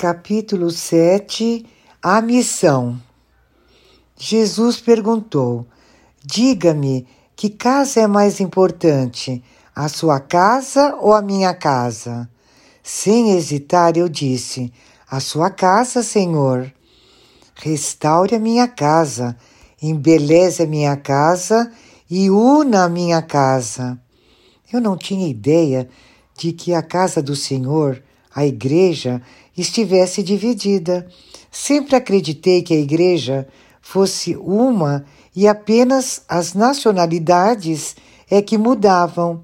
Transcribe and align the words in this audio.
Capítulo 0.00 0.70
7 0.70 1.66
A 2.00 2.22
missão. 2.22 3.02
Jesus 4.16 4.80
perguntou: 4.80 5.66
Diga-me, 6.24 7.04
que 7.34 7.50
casa 7.50 8.02
é 8.02 8.06
mais 8.06 8.38
importante, 8.38 9.42
a 9.74 9.88
sua 9.88 10.20
casa 10.20 10.94
ou 11.00 11.12
a 11.12 11.20
minha 11.20 11.52
casa? 11.52 12.30
Sem 12.80 13.32
hesitar, 13.32 13.96
eu 13.96 14.08
disse: 14.08 14.72
A 15.10 15.18
sua 15.18 15.50
casa, 15.50 16.00
Senhor. 16.00 16.72
Restaure 17.56 18.36
a 18.36 18.38
minha 18.38 18.68
casa, 18.68 19.36
embeleze 19.82 20.62
a 20.62 20.66
minha 20.66 20.96
casa 20.96 21.72
e 22.08 22.30
una 22.30 22.84
a 22.84 22.88
minha 22.88 23.20
casa. 23.20 24.00
Eu 24.72 24.80
não 24.80 24.96
tinha 24.96 25.26
ideia 25.26 25.88
de 26.36 26.52
que 26.52 26.72
a 26.72 26.82
casa 26.82 27.20
do 27.20 27.34
Senhor, 27.34 28.00
a 28.32 28.46
igreja, 28.46 29.20
estivesse 29.60 30.22
dividida. 30.22 31.06
Sempre 31.50 31.96
acreditei 31.96 32.62
que 32.62 32.74
a 32.74 32.78
igreja 32.78 33.48
fosse 33.80 34.36
uma 34.36 35.04
e 35.34 35.48
apenas 35.48 36.22
as 36.28 36.54
nacionalidades 36.54 37.96
é 38.30 38.42
que 38.42 38.58
mudavam. 38.58 39.42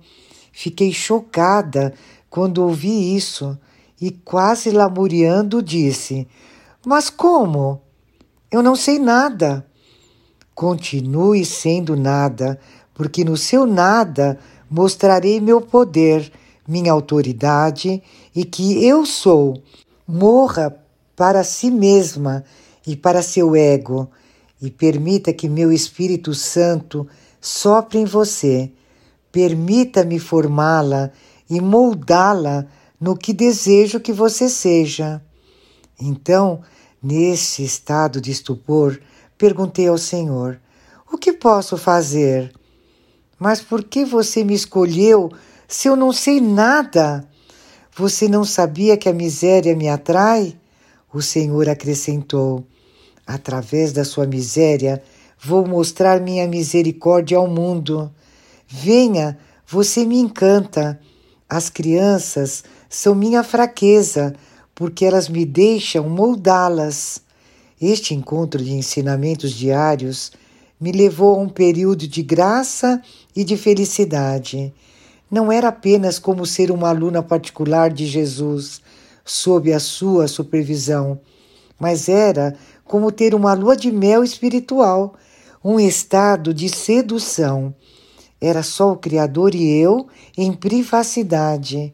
Fiquei 0.53 0.93
chocada 0.93 1.95
quando 2.29 2.59
ouvi 2.59 3.15
isso 3.17 3.59
e, 4.01 4.11
quase 4.11 4.71
lamuriando, 4.71 5.63
disse: 5.63 6.29
Mas 6.85 7.09
como? 7.09 7.81
Eu 8.51 8.63
não 8.63 8.77
sei 8.77 8.99
nada. 8.99 9.67
Continue 10.55 11.45
sendo 11.45 11.97
nada, 11.97 12.61
porque 12.95 13.25
no 13.25 13.37
seu 13.37 13.67
nada 13.67 14.39
mostrarei 14.71 15.41
meu 15.41 15.61
poder, 15.61 16.31
minha 16.67 16.93
autoridade 16.93 18.03
e 18.35 18.45
que 18.45 18.85
eu 18.85 19.05
sou. 19.05 19.63
Morra 20.07 20.77
para 21.17 21.43
si 21.43 21.71
mesma 21.71 22.45
e 22.87 22.95
para 22.95 23.23
seu 23.23 23.57
ego 23.57 24.11
e 24.61 24.71
permita 24.71 25.33
que 25.33 25.49
meu 25.49 25.73
Espírito 25.73 26.35
Santo 26.35 27.07
sopre 27.41 27.99
em 27.99 28.05
você. 28.05 28.71
Permita-me 29.33 30.19
formá-la 30.19 31.11
e 31.49 31.61
moldá-la 31.61 32.67
no 33.01 33.17
que 33.17 33.33
desejo 33.33 34.01
que 34.01 34.13
você 34.13 34.49
seja. 34.49 35.23
Então, 36.01 36.63
nesse 37.03 37.65
estado 37.65 38.21
de 38.21 38.31
estupor, 38.31 39.01
perguntei 39.37 39.89
ao 39.89 39.99
Senhor: 39.99 40.61
O 41.13 41.19
que 41.19 41.33
posso 41.33 41.77
fazer? 41.77 42.53
Mas 43.39 43.61
por 43.61 43.83
que 43.83 44.05
você 44.05 44.45
me 44.45 44.55
escolheu 44.55 45.31
se 45.67 45.89
eu 45.89 45.97
não 45.97 46.13
sei 46.13 46.41
nada? 46.41 47.29
Você 47.97 48.27
não 48.27 48.45
sabia 48.45 48.97
que 48.97 49.09
a 49.09 49.13
miséria 49.13 49.77
me 49.77 49.89
atrai? 49.89 50.57
O 51.13 51.23
Senhor 51.23 51.69
acrescentou: 51.69 52.65
Através 53.25 53.93
da 53.93 54.05
sua 54.05 54.27
miséria, 54.27 55.01
vou 55.41 55.65
mostrar 55.65 56.21
minha 56.21 56.49
misericórdia 56.49 57.39
ao 57.39 57.47
mundo. 57.47 58.13
Venha, 58.67 59.39
você 59.65 60.05
me 60.05 60.19
encanta. 60.19 60.99
As 61.49 61.71
crianças 61.71 62.65
são 62.89 63.15
minha 63.15 63.45
fraqueza, 63.45 64.35
porque 64.75 65.05
elas 65.05 65.29
me 65.29 65.45
deixam 65.45 66.09
moldá-las. 66.09 67.23
Este 67.81 68.13
encontro 68.13 68.61
de 68.61 68.73
ensinamentos 68.73 69.53
diários 69.53 70.33
me 70.81 70.91
levou 70.91 71.37
a 71.37 71.39
um 71.39 71.49
período 71.49 72.09
de 72.09 72.25
graça 72.25 73.01
e 73.37 73.45
de 73.45 73.57
felicidade. 73.57 74.75
Não 75.35 75.51
era 75.51 75.67
apenas 75.67 76.21
como 76.21 76.47
ser 76.47 76.71
uma 76.71 76.91
aluna 76.91 77.21
particular 77.21 77.93
de 77.93 78.07
Jesus, 78.07 78.81
sob 79.25 79.73
a 79.73 79.81
sua 79.81 80.29
supervisão, 80.29 81.19
mas 81.77 82.09
era 82.09 82.57
como 82.85 83.11
ter 83.11 83.35
uma 83.35 83.53
lua 83.53 83.77
de 83.77 83.91
mel 83.91 84.23
espiritual, 84.23 85.17
um 85.65 85.81
estado 85.81 86.55
de 86.55 86.69
sedução. 86.69 87.75
Era 88.41 88.63
só 88.63 88.93
o 88.93 88.97
Criador 88.97 89.57
e 89.57 89.77
eu 89.77 90.07
em 90.39 90.53
privacidade. 90.53 91.93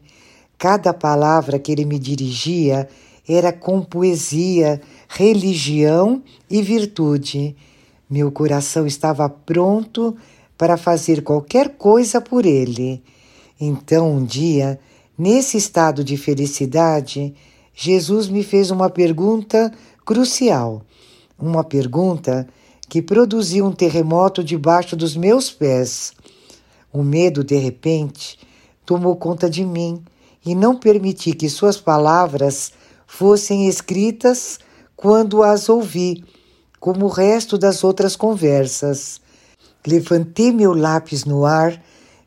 Cada 0.55 0.93
palavra 0.93 1.57
que 1.57 1.71
ele 1.71 1.83
me 1.83 1.97
dirigia 1.97 2.87
era 3.27 3.51
com 3.51 3.81
poesia, 3.81 4.79
religião 5.09 6.21
e 6.47 6.61
virtude. 6.61 7.55
Meu 8.07 8.31
coração 8.31 8.85
estava 8.85 9.27
pronto 9.27 10.15
para 10.55 10.77
fazer 10.77 11.23
qualquer 11.23 11.69
coisa 11.69 12.21
por 12.21 12.45
ele. 12.45 13.01
Então, 13.63 14.11
um 14.11 14.25
dia, 14.25 14.79
nesse 15.15 15.55
estado 15.55 16.03
de 16.03 16.17
felicidade, 16.17 17.35
Jesus 17.75 18.27
me 18.27 18.43
fez 18.43 18.71
uma 18.71 18.89
pergunta 18.89 19.71
crucial, 20.03 20.81
uma 21.37 21.63
pergunta 21.63 22.47
que 22.89 23.03
produziu 23.03 23.67
um 23.67 23.71
terremoto 23.71 24.43
debaixo 24.43 24.95
dos 24.95 25.15
meus 25.15 25.51
pés. 25.51 26.11
O 26.91 27.03
medo, 27.03 27.43
de 27.43 27.55
repente, 27.55 28.39
tomou 28.83 29.15
conta 29.15 29.47
de 29.47 29.63
mim 29.63 30.03
e 30.43 30.55
não 30.55 30.75
permiti 30.75 31.31
que 31.31 31.47
suas 31.47 31.77
palavras 31.77 32.71
fossem 33.05 33.67
escritas 33.67 34.57
quando 34.95 35.43
as 35.43 35.69
ouvi, 35.69 36.23
como 36.79 37.05
o 37.05 37.09
resto 37.09 37.59
das 37.59 37.83
outras 37.83 38.15
conversas. 38.15 39.21
Levantei 39.85 40.51
meu 40.51 40.73
lápis 40.73 41.25
no 41.25 41.45
ar, 41.45 41.79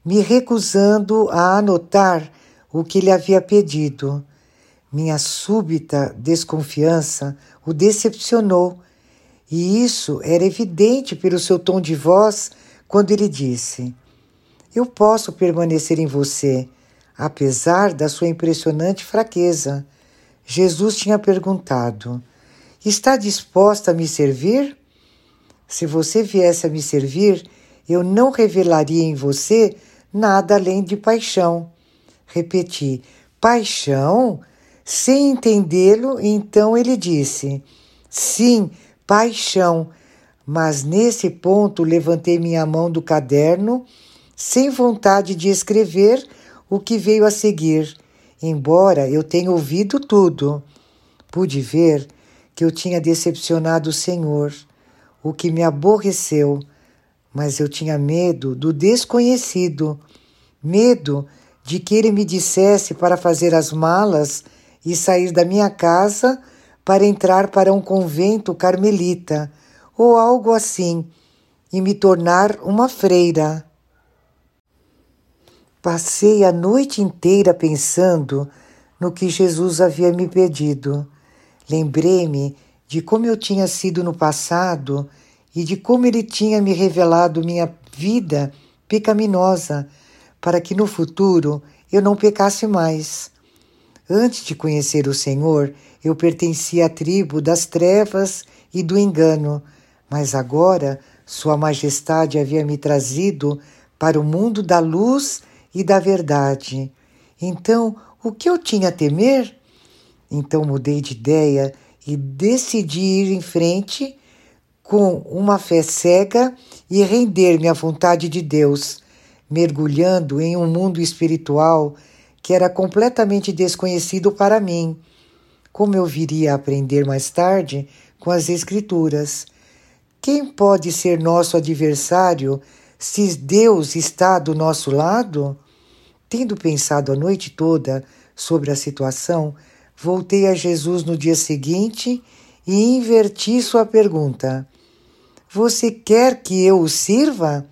me 0.05 0.21
recusando 0.21 1.29
a 1.31 1.57
anotar 1.57 2.31
o 2.73 2.85
que 2.85 3.01
lhe 3.01 3.11
havia 3.11 3.41
pedido. 3.41 4.25
Minha 4.93 5.19
súbita 5.19 6.15
desconfiança 6.19 7.37
o 7.65 7.73
decepcionou, 7.73 8.79
e 9.51 9.83
isso 9.83 10.21
era 10.23 10.45
evidente 10.45 11.17
pelo 11.17 11.39
seu 11.39 11.59
tom 11.59 11.81
de 11.81 11.95
voz 11.95 12.51
quando 12.87 13.11
ele 13.11 13.29
disse: 13.29 13.95
Eu 14.75 14.85
posso 14.85 15.33
permanecer 15.33 15.99
em 15.99 16.07
você, 16.07 16.69
apesar 17.17 17.95
da 17.95 18.09
sua 18.09 18.29
impressionante 18.29 19.05
fraqueza. 19.05 19.87
Jesus 20.45 20.97
tinha 20.97 21.19
perguntado: 21.19 22.23
Está 22.85 23.17
disposta 23.17 23.91
a 23.93 23.95
me 23.95 24.07
servir? 24.07 24.77
Se 25.67 25.87
você 25.87 26.23
viesse 26.23 26.67
a 26.67 26.71
me 26.71 26.83
servir, 26.83 27.49
eu 27.89 28.03
não 28.03 28.31
revelaria 28.31 29.03
em 29.03 29.15
você 29.15 29.75
nada 30.15 30.55
além 30.55 30.85
de 30.85 30.97
paixão. 30.97 31.73
Repeti: 32.25 33.03
Paixão? 33.41 34.41
Sem 34.85 35.31
entendê-lo, 35.31 36.21
então 36.21 36.77
ele 36.77 36.97
disse: 36.97 37.63
Sim, 38.09 38.71
paixão. 39.07 39.89
Mas 40.47 40.85
nesse 40.85 41.31
ponto 41.31 41.83
levantei 41.83 42.39
minha 42.39 42.67
mão 42.67 42.91
do 42.91 43.01
caderno, 43.01 43.85
sem 44.37 44.69
vontade 44.69 45.35
de 45.35 45.49
escrever 45.49 46.27
o 46.69 46.79
que 46.79 46.99
veio 46.99 47.25
a 47.25 47.31
seguir, 47.31 47.97
embora 48.43 49.09
eu 49.09 49.25
tenha 49.25 49.51
ouvido 49.51 49.99
tudo. 49.99 50.63
Pude 51.31 51.63
ver 51.63 52.07
que 52.55 52.65
eu 52.65 52.71
tinha 52.71 53.01
decepcionado 53.01 53.89
o 53.89 53.93
Senhor, 53.93 54.53
o 55.23 55.33
que 55.33 55.51
me 55.51 55.63
aborreceu, 55.63 56.61
mas 57.35 57.59
eu 57.59 57.69
tinha 57.69 57.99
medo 57.99 58.55
do 58.55 58.73
desconhecido, 58.73 59.99
medo 60.63 61.27
de 61.65 61.81
que 61.81 61.97
ele 61.97 62.13
me 62.13 62.25
dissesse 62.25 62.95
para 62.95 63.17
fazer 63.17 63.53
as 63.55 63.73
malas 63.73 64.45
e 64.87 64.95
sair 64.95 65.33
da 65.33 65.45
minha 65.45 65.69
casa 65.69 66.41
para 66.85 67.05
entrar 67.05 67.49
para 67.49 67.73
um 67.73 67.81
convento 67.81 68.55
carmelita 68.55 69.51
ou 69.99 70.17
algo 70.17 70.53
assim 70.53 71.07
e 71.73 71.81
me 71.81 71.95
tornar 71.95 72.61
uma 72.63 72.89
freira. 72.89 73.65
Passei 75.83 76.45
a 76.45 76.53
noite 76.53 77.03
inteira 77.03 77.53
pensando 77.53 78.49
no 79.01 79.11
que 79.11 79.29
Jesus 79.29 79.81
havia 79.81 80.13
me 80.13 80.29
pedido. 80.29 81.07
Lembrei-me 81.69 82.57
de 82.87 83.03
como 83.03 83.27
eu 83.27 83.37
tinha 83.37 83.67
sido 83.67 84.05
no 84.05 84.15
passado 84.15 85.09
e 85.55 85.65
de 85.65 85.77
como 85.77 86.07
ele 86.07 86.23
tinha 86.23 86.61
me 86.61 86.73
revelado 86.73 87.45
minha 87.45 87.73
vida 87.97 88.53
pecaminosa, 88.89 89.89
para 90.41 90.61
que 90.61 90.75
no 90.75 90.87
futuro 90.87 91.63
eu 91.91 92.03
não 92.03 92.17
pecasse 92.17 92.67
mais. 92.67 93.31
Antes 94.09 94.45
de 94.45 94.55
conhecer 94.55 95.07
o 95.09 95.15
Senhor, 95.15 95.73
eu 96.03 96.15
pertencia 96.15 96.87
à 96.87 96.89
tribo 96.89 97.41
das 97.41 97.65
trevas 97.65 98.45
e 98.73 98.83
do 98.83 98.99
engano, 98.99 99.63
mas 100.11 100.35
agora 100.35 101.01
Sua 101.25 101.57
Majestade 101.57 102.39
havia 102.39 102.65
me 102.65 102.77
trazido 102.77 103.59
para 103.99 104.21
o 104.21 104.25
mundo 104.25 104.63
da 104.63 104.79
luz 104.79 105.43
e 105.75 105.83
da 105.83 105.99
verdade. 105.99 106.93
Então, 107.41 107.97
o 108.23 108.33
que 108.33 108.49
eu 108.49 108.59
tinha 108.59 108.89
a 108.89 108.93
temer? 108.93 109.57
Então 110.31 110.65
mudei 110.65 111.01
de 111.01 111.13
ideia 111.13 111.73
e 112.07 112.17
decidi 112.17 113.01
ir 113.01 113.33
em 113.33 113.41
frente 113.41 114.17
com 114.85 115.17
uma 115.31 115.59
fé 115.59 115.83
cega 115.83 116.55
e 116.89 117.03
render-me 117.03 117.67
à 117.67 117.73
vontade 117.73 118.29
de 118.29 118.41
Deus, 118.43 119.03
mergulhando 119.51 120.41
em 120.41 120.57
um 120.57 120.67
mundo 120.67 121.01
espiritual 121.01 121.97
que 122.43 122.53
era 122.53 122.69
completamente 122.69 123.51
desconhecido 123.51 124.31
para 124.31 124.61
mim. 124.61 124.97
como 125.73 125.97
eu 125.97 126.07
viria 126.07 126.53
a 126.53 126.55
aprender 126.55 127.05
mais 127.05 127.31
tarde 127.31 127.89
com 128.21 128.31
as 128.31 128.49
Escrituras. 128.49 129.45
Quem 130.23 130.47
pode 130.47 130.93
ser 130.93 131.19
nosso 131.19 131.57
adversário 131.57 132.61
se 132.97 133.37
Deus 133.37 133.97
está 133.97 134.39
do 134.39 134.55
nosso 134.55 134.93
lado? 134.93 135.59
Tendo 136.29 136.55
pensado 136.55 137.11
a 137.11 137.17
noite 137.17 137.51
toda 137.51 138.05
sobre 138.37 138.71
a 138.71 138.77
situação, 138.77 139.55
voltei 139.97 140.47
a 140.47 140.55
Jesus 140.55 141.03
no 141.03 141.17
dia 141.19 141.35
seguinte 141.35 142.23
e 142.65 142.97
inverti 142.97 143.61
sua 143.61 143.85
pergunta: 143.85 144.67
Você 145.55 145.93
quer 145.93 146.43
que 146.43 146.65
eu 146.65 146.81
o 146.81 146.89
sirva? 146.89 147.65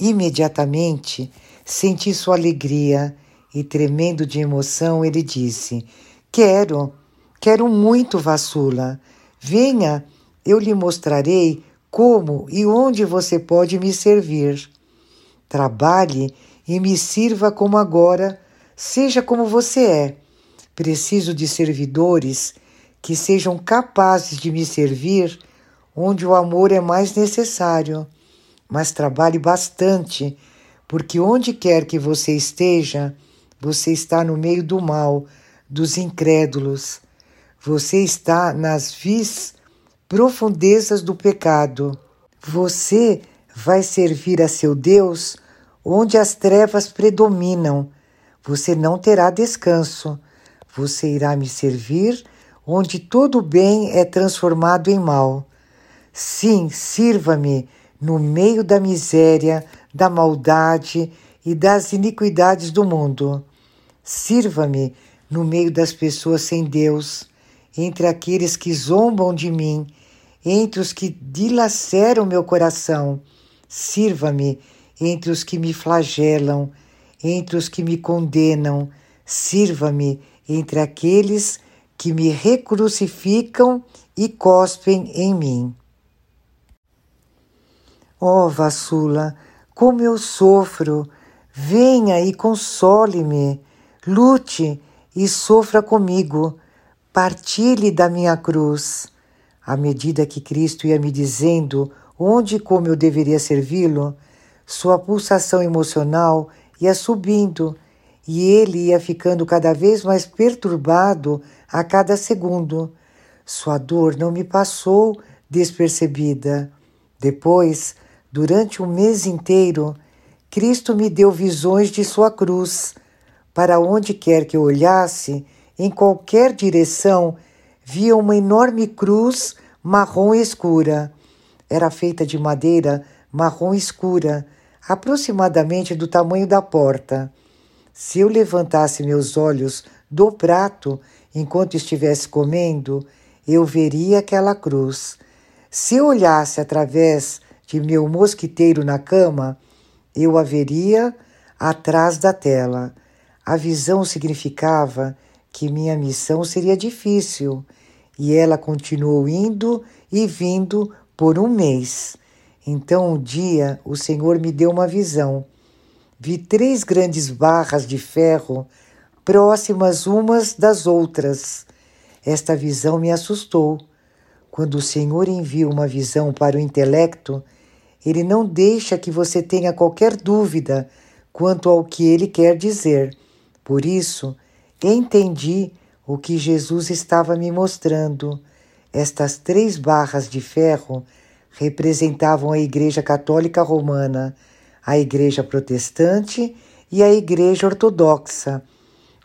Imediatamente 0.00 1.30
senti 1.62 2.14
sua 2.14 2.36
alegria 2.36 3.14
e, 3.54 3.62
tremendo 3.62 4.24
de 4.24 4.40
emoção, 4.40 5.04
ele 5.04 5.22
disse: 5.22 5.84
Quero, 6.32 6.90
quero 7.38 7.68
muito, 7.68 8.18
Vassula. 8.18 8.98
Venha, 9.38 10.06
eu 10.42 10.58
lhe 10.58 10.72
mostrarei 10.72 11.62
como 11.90 12.46
e 12.48 12.64
onde 12.64 13.04
você 13.04 13.38
pode 13.38 13.78
me 13.78 13.92
servir. 13.92 14.70
Trabalhe 15.50 16.32
e 16.66 16.80
me 16.80 16.96
sirva 16.96 17.52
como 17.52 17.76
agora, 17.76 18.40
seja 18.74 19.20
como 19.20 19.44
você 19.44 19.84
é. 19.84 20.16
Preciso 20.74 21.34
de 21.34 21.46
servidores 21.46 22.54
que 23.02 23.14
sejam 23.14 23.58
capazes 23.58 24.38
de 24.38 24.50
me 24.50 24.64
servir 24.64 25.38
onde 25.94 26.26
o 26.26 26.34
amor 26.34 26.72
é 26.72 26.80
mais 26.80 27.14
necessário. 27.14 28.06
Mas 28.68 28.90
trabalhe 28.92 29.38
bastante, 29.38 30.36
porque 30.88 31.20
onde 31.20 31.52
quer 31.52 31.84
que 31.84 31.98
você 31.98 32.32
esteja, 32.36 33.14
você 33.60 33.92
está 33.92 34.24
no 34.24 34.36
meio 34.36 34.62
do 34.62 34.80
mal, 34.80 35.26
dos 35.68 35.96
incrédulos. 35.96 37.00
Você 37.60 38.02
está 38.02 38.52
nas 38.52 38.92
vis 38.92 39.54
profundezas 40.08 41.02
do 41.02 41.14
pecado. 41.14 41.96
Você 42.44 43.22
vai 43.54 43.82
servir 43.82 44.42
a 44.42 44.48
seu 44.48 44.74
Deus 44.74 45.36
onde 45.84 46.18
as 46.18 46.34
trevas 46.34 46.88
predominam. 46.88 47.88
Você 48.42 48.74
não 48.74 48.98
terá 48.98 49.30
descanso. 49.30 50.18
Você 50.74 51.14
irá 51.14 51.36
me 51.36 51.48
servir 51.48 52.24
onde 52.66 52.98
todo 52.98 53.42
bem 53.42 53.92
é 53.92 54.04
transformado 54.04 54.88
em 54.88 54.98
mal. 54.98 55.46
Sim, 56.12 56.68
sirva-me 56.68 57.68
no 58.00 58.18
meio 58.18 58.62
da 58.62 58.78
miséria, 58.78 59.64
da 59.94 60.10
maldade 60.10 61.10
e 61.44 61.54
das 61.54 61.92
iniquidades 61.92 62.70
do 62.70 62.84
mundo. 62.84 63.44
Sirva-me 64.02 64.94
no 65.30 65.44
meio 65.44 65.70
das 65.70 65.92
pessoas 65.92 66.42
sem 66.42 66.64
Deus, 66.64 67.28
entre 67.76 68.06
aqueles 68.06 68.56
que 68.56 68.72
zombam 68.74 69.34
de 69.34 69.50
mim 69.50 69.86
entre 70.44 70.80
os 70.80 70.92
que 70.92 71.08
dilaceram 71.08 72.26
meu 72.26 72.42
coração. 72.42 73.20
Sirva-me 73.68 74.58
entre 75.00 75.30
os 75.30 75.44
que 75.44 75.58
me 75.58 75.72
flagelam, 75.72 76.70
entre 77.22 77.56
os 77.56 77.68
que 77.68 77.82
me 77.82 77.96
condenam. 77.96 78.90
Sirva-me 79.24 80.20
entre 80.48 80.80
aqueles 80.80 81.60
que 81.96 82.12
me 82.12 82.28
recrucificam 82.28 83.82
e 84.16 84.28
cospem 84.28 85.10
em 85.14 85.34
mim. 85.34 85.74
Ó 88.24 88.46
oh, 88.46 88.48
vassula, 88.48 89.34
como 89.74 90.00
eu 90.00 90.16
sofro! 90.16 91.08
Venha 91.52 92.20
e 92.20 92.32
console-me, 92.32 93.60
lute 94.06 94.80
e 95.14 95.26
sofra 95.26 95.82
comigo, 95.82 96.56
partilhe 97.12 97.90
da 97.90 98.08
minha 98.08 98.36
cruz. 98.36 99.08
À 99.66 99.76
medida 99.76 100.24
que 100.24 100.40
Cristo 100.40 100.86
ia 100.86 101.00
me 101.00 101.10
dizendo 101.10 101.90
onde 102.16 102.54
e 102.54 102.60
como 102.60 102.86
eu 102.86 102.94
deveria 102.94 103.40
servi-lo, 103.40 104.16
sua 104.64 105.00
pulsação 105.00 105.60
emocional 105.60 106.48
ia 106.80 106.94
subindo 106.94 107.76
e 108.24 108.40
ele 108.52 108.86
ia 108.86 109.00
ficando 109.00 109.44
cada 109.44 109.74
vez 109.74 110.04
mais 110.04 110.24
perturbado 110.24 111.42
a 111.66 111.82
cada 111.82 112.16
segundo. 112.16 112.92
Sua 113.44 113.78
dor 113.78 114.16
não 114.16 114.30
me 114.30 114.44
passou 114.44 115.20
despercebida. 115.50 116.70
Depois, 117.18 117.96
durante 118.32 118.82
um 118.82 118.86
mês 118.86 119.26
inteiro, 119.26 119.94
Cristo 120.50 120.96
me 120.96 121.10
deu 121.10 121.30
visões 121.30 121.90
de 121.90 122.02
sua 122.02 122.30
cruz. 122.30 122.94
Para 123.52 123.78
onde 123.78 124.14
quer 124.14 124.46
que 124.46 124.56
eu 124.56 124.62
olhasse, 124.62 125.44
em 125.78 125.90
qualquer 125.90 126.54
direção, 126.54 127.36
via 127.84 128.16
uma 128.16 128.34
enorme 128.34 128.86
cruz 128.86 129.54
marrom 129.82 130.34
escura. 130.34 131.12
Era 131.68 131.90
feita 131.90 132.24
de 132.24 132.38
madeira 132.38 133.04
marrom 133.30 133.74
escura, 133.74 134.46
aproximadamente 134.88 135.94
do 135.94 136.06
tamanho 136.06 136.46
da 136.46 136.62
porta. 136.62 137.32
Se 137.92 138.20
eu 138.20 138.28
levantasse 138.28 139.02
meus 139.02 139.36
olhos 139.36 139.84
do 140.10 140.32
prato 140.32 140.98
enquanto 141.34 141.74
estivesse 141.74 142.28
comendo, 142.28 143.06
eu 143.46 143.64
veria 143.64 144.18
aquela 144.18 144.54
cruz. 144.54 145.18
Se 145.70 145.96
eu 145.96 146.06
olhasse 146.06 146.60
através 146.60 147.40
de 147.72 147.80
meu 147.80 148.06
mosquiteiro 148.06 148.84
na 148.84 148.98
cama, 148.98 149.56
eu 150.14 150.36
a 150.36 150.42
veria 150.42 151.16
atrás 151.58 152.18
da 152.18 152.30
tela. 152.30 152.94
A 153.46 153.56
visão 153.56 154.04
significava 154.04 155.16
que 155.50 155.72
minha 155.72 155.96
missão 155.96 156.44
seria 156.44 156.76
difícil 156.76 157.64
e 158.18 158.34
ela 158.34 158.58
continuou 158.58 159.26
indo 159.26 159.82
e 160.12 160.26
vindo 160.26 160.92
por 161.16 161.38
um 161.38 161.48
mês. 161.48 162.14
Então 162.66 163.14
um 163.14 163.18
dia 163.18 163.80
o 163.86 163.96
Senhor 163.96 164.38
me 164.38 164.52
deu 164.52 164.70
uma 164.70 164.86
visão. 164.86 165.46
Vi 166.20 166.36
três 166.36 166.84
grandes 166.84 167.30
barras 167.30 167.86
de 167.86 167.96
ferro 167.96 168.66
próximas 169.24 170.06
umas 170.06 170.52
das 170.52 170.86
outras. 170.86 171.64
Esta 172.22 172.54
visão 172.54 172.98
me 172.98 173.10
assustou. 173.10 173.80
Quando 174.50 174.74
o 174.74 174.82
Senhor 174.82 175.26
envia 175.26 175.66
uma 175.66 175.86
visão 175.86 176.34
para 176.34 176.58
o 176.58 176.60
intelecto, 176.60 177.42
ele 178.04 178.22
não 178.22 178.44
deixa 178.44 178.98
que 178.98 179.10
você 179.10 179.42
tenha 179.42 179.72
qualquer 179.72 180.16
dúvida 180.16 180.88
quanto 181.32 181.68
ao 181.68 181.84
que 181.84 182.06
ele 182.06 182.26
quer 182.26 182.56
dizer. 182.56 183.16
Por 183.64 183.84
isso, 183.84 184.36
entendi 184.82 185.70
o 186.06 186.18
que 186.18 186.36
Jesus 186.36 186.90
estava 186.90 187.36
me 187.36 187.50
mostrando. 187.50 188.40
Estas 188.92 189.38
três 189.38 189.78
barras 189.78 190.28
de 190.28 190.40
ferro 190.40 191.04
representavam 191.52 192.52
a 192.52 192.58
Igreja 192.58 193.02
Católica 193.02 193.62
Romana, 193.62 194.34
a 194.84 194.98
Igreja 194.98 195.44
Protestante 195.44 196.56
e 196.90 197.02
a 197.02 197.12
Igreja 197.12 197.66
Ortodoxa, 197.66 198.62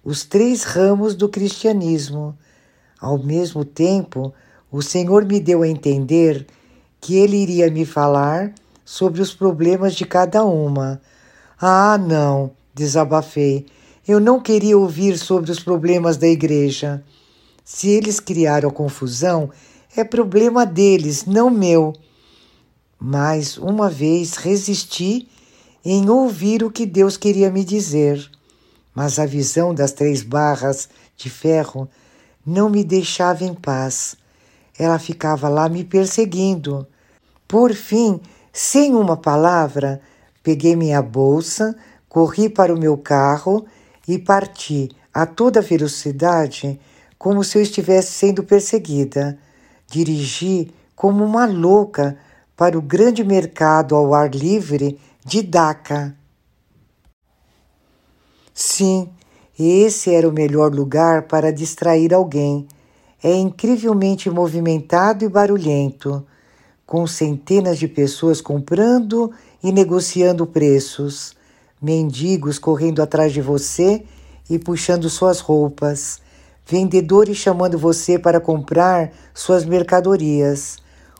os 0.04 0.24
três 0.24 0.64
ramos 0.64 1.16
do 1.16 1.28
cristianismo. 1.28 2.38
Ao 3.00 3.18
mesmo 3.18 3.66
tempo, 3.66 4.34
o 4.72 4.82
Senhor 4.82 5.26
me 5.26 5.40
deu 5.40 5.64
a 5.64 5.68
entender 5.68 6.46
que 7.02 7.16
ele 7.16 7.38
iria 7.38 7.70
me 7.70 7.86
falar 7.86 8.54
sobre 8.88 9.22
os 9.22 9.34
problemas 9.34 9.96
de 9.96 10.06
cada 10.06 10.46
uma. 10.46 11.02
Ah, 11.60 11.98
não, 11.98 12.52
desabafei. 12.74 13.66
Eu 14.08 14.18
não 14.18 14.40
queria 14.40 14.78
ouvir 14.78 15.18
sobre 15.18 15.52
os 15.52 15.60
problemas 15.60 16.16
da 16.16 16.26
igreja. 16.26 17.04
Se 17.66 17.90
eles 17.90 18.22
criaram 18.22 18.70
confusão, 18.70 19.50
é 19.94 20.06
problema 20.06 20.66
deles, 20.66 21.26
não 21.26 21.50
meu. 21.50 21.92
Mas 22.98 23.58
uma 23.58 23.90
vez 23.90 24.38
resisti 24.38 25.28
em 25.84 26.10
ouvir 26.10 26.64
o 26.64 26.72
que 26.72 26.86
Deus 26.86 27.18
queria 27.18 27.52
me 27.52 27.66
dizer. 27.66 28.32
Mas 28.96 29.20
a 29.20 29.26
visão 29.26 29.76
das 29.76 29.92
três 29.92 30.24
barras 30.24 30.88
de 31.18 31.30
ferro 31.30 31.90
não 32.46 32.70
me 32.70 32.86
deixava 32.86 33.44
em 33.44 33.54
paz. 33.54 34.16
Ela 34.80 34.98
ficava 34.98 35.50
lá 35.50 35.68
me 35.68 35.84
perseguindo. 35.84 36.88
Por 37.46 37.74
fim, 37.74 38.22
sem 38.60 38.96
uma 38.96 39.16
palavra, 39.16 40.02
peguei 40.42 40.76
minha 40.76 41.00
bolsa, 41.00 41.76
corri 42.10 42.50
para 42.50 42.74
o 42.74 42.80
meu 42.80 42.98
carro 42.98 43.68
e 44.08 44.18
parti 44.18 44.90
a 45.14 45.28
toda 45.28 45.62
velocidade, 45.62 46.80
como 47.20 47.44
se 47.44 47.60
eu 47.60 47.62
estivesse 47.62 48.14
sendo 48.14 48.44
perseguida. 48.44 49.38
Dirigi 49.86 50.74
como 50.96 51.24
uma 51.24 51.46
louca 51.46 52.18
para 52.56 52.76
o 52.76 52.82
grande 52.82 53.24
mercado 53.24 53.96
ao 53.96 54.12
ar 54.12 54.34
livre 54.34 55.00
de 55.24 55.44
Dhaka. 55.44 56.16
Sim, 58.56 59.08
esse 59.58 60.12
era 60.12 60.28
o 60.28 60.34
melhor 60.34 60.74
lugar 60.74 61.28
para 61.28 61.54
distrair 61.54 62.12
alguém. 62.12 62.68
É 63.24 63.36
incrivelmente 63.36 64.32
movimentado 64.32 65.24
e 65.24 65.30
barulhento, 65.30 66.26
com 66.88 67.06
centenas 67.06 67.78
de 67.78 67.88
pessoas 67.88 68.40
comprando 68.40 69.32
e 69.62 69.74
negociando 69.74 70.48
preços 70.48 71.36
mendigos 71.82 72.58
correndo 72.58 73.02
atrás 73.02 73.34
de 73.34 73.42
você 73.42 74.04
e 74.50 74.58
puxando 74.58 75.10
suas 75.10 75.42
roupas, 75.42 76.22
vendedores 76.66 77.38
chamando 77.38 77.78
você 77.78 78.18
para 78.18 78.40
comprar 78.40 79.12
suas 79.34 79.66
mercadorias, 79.66 80.78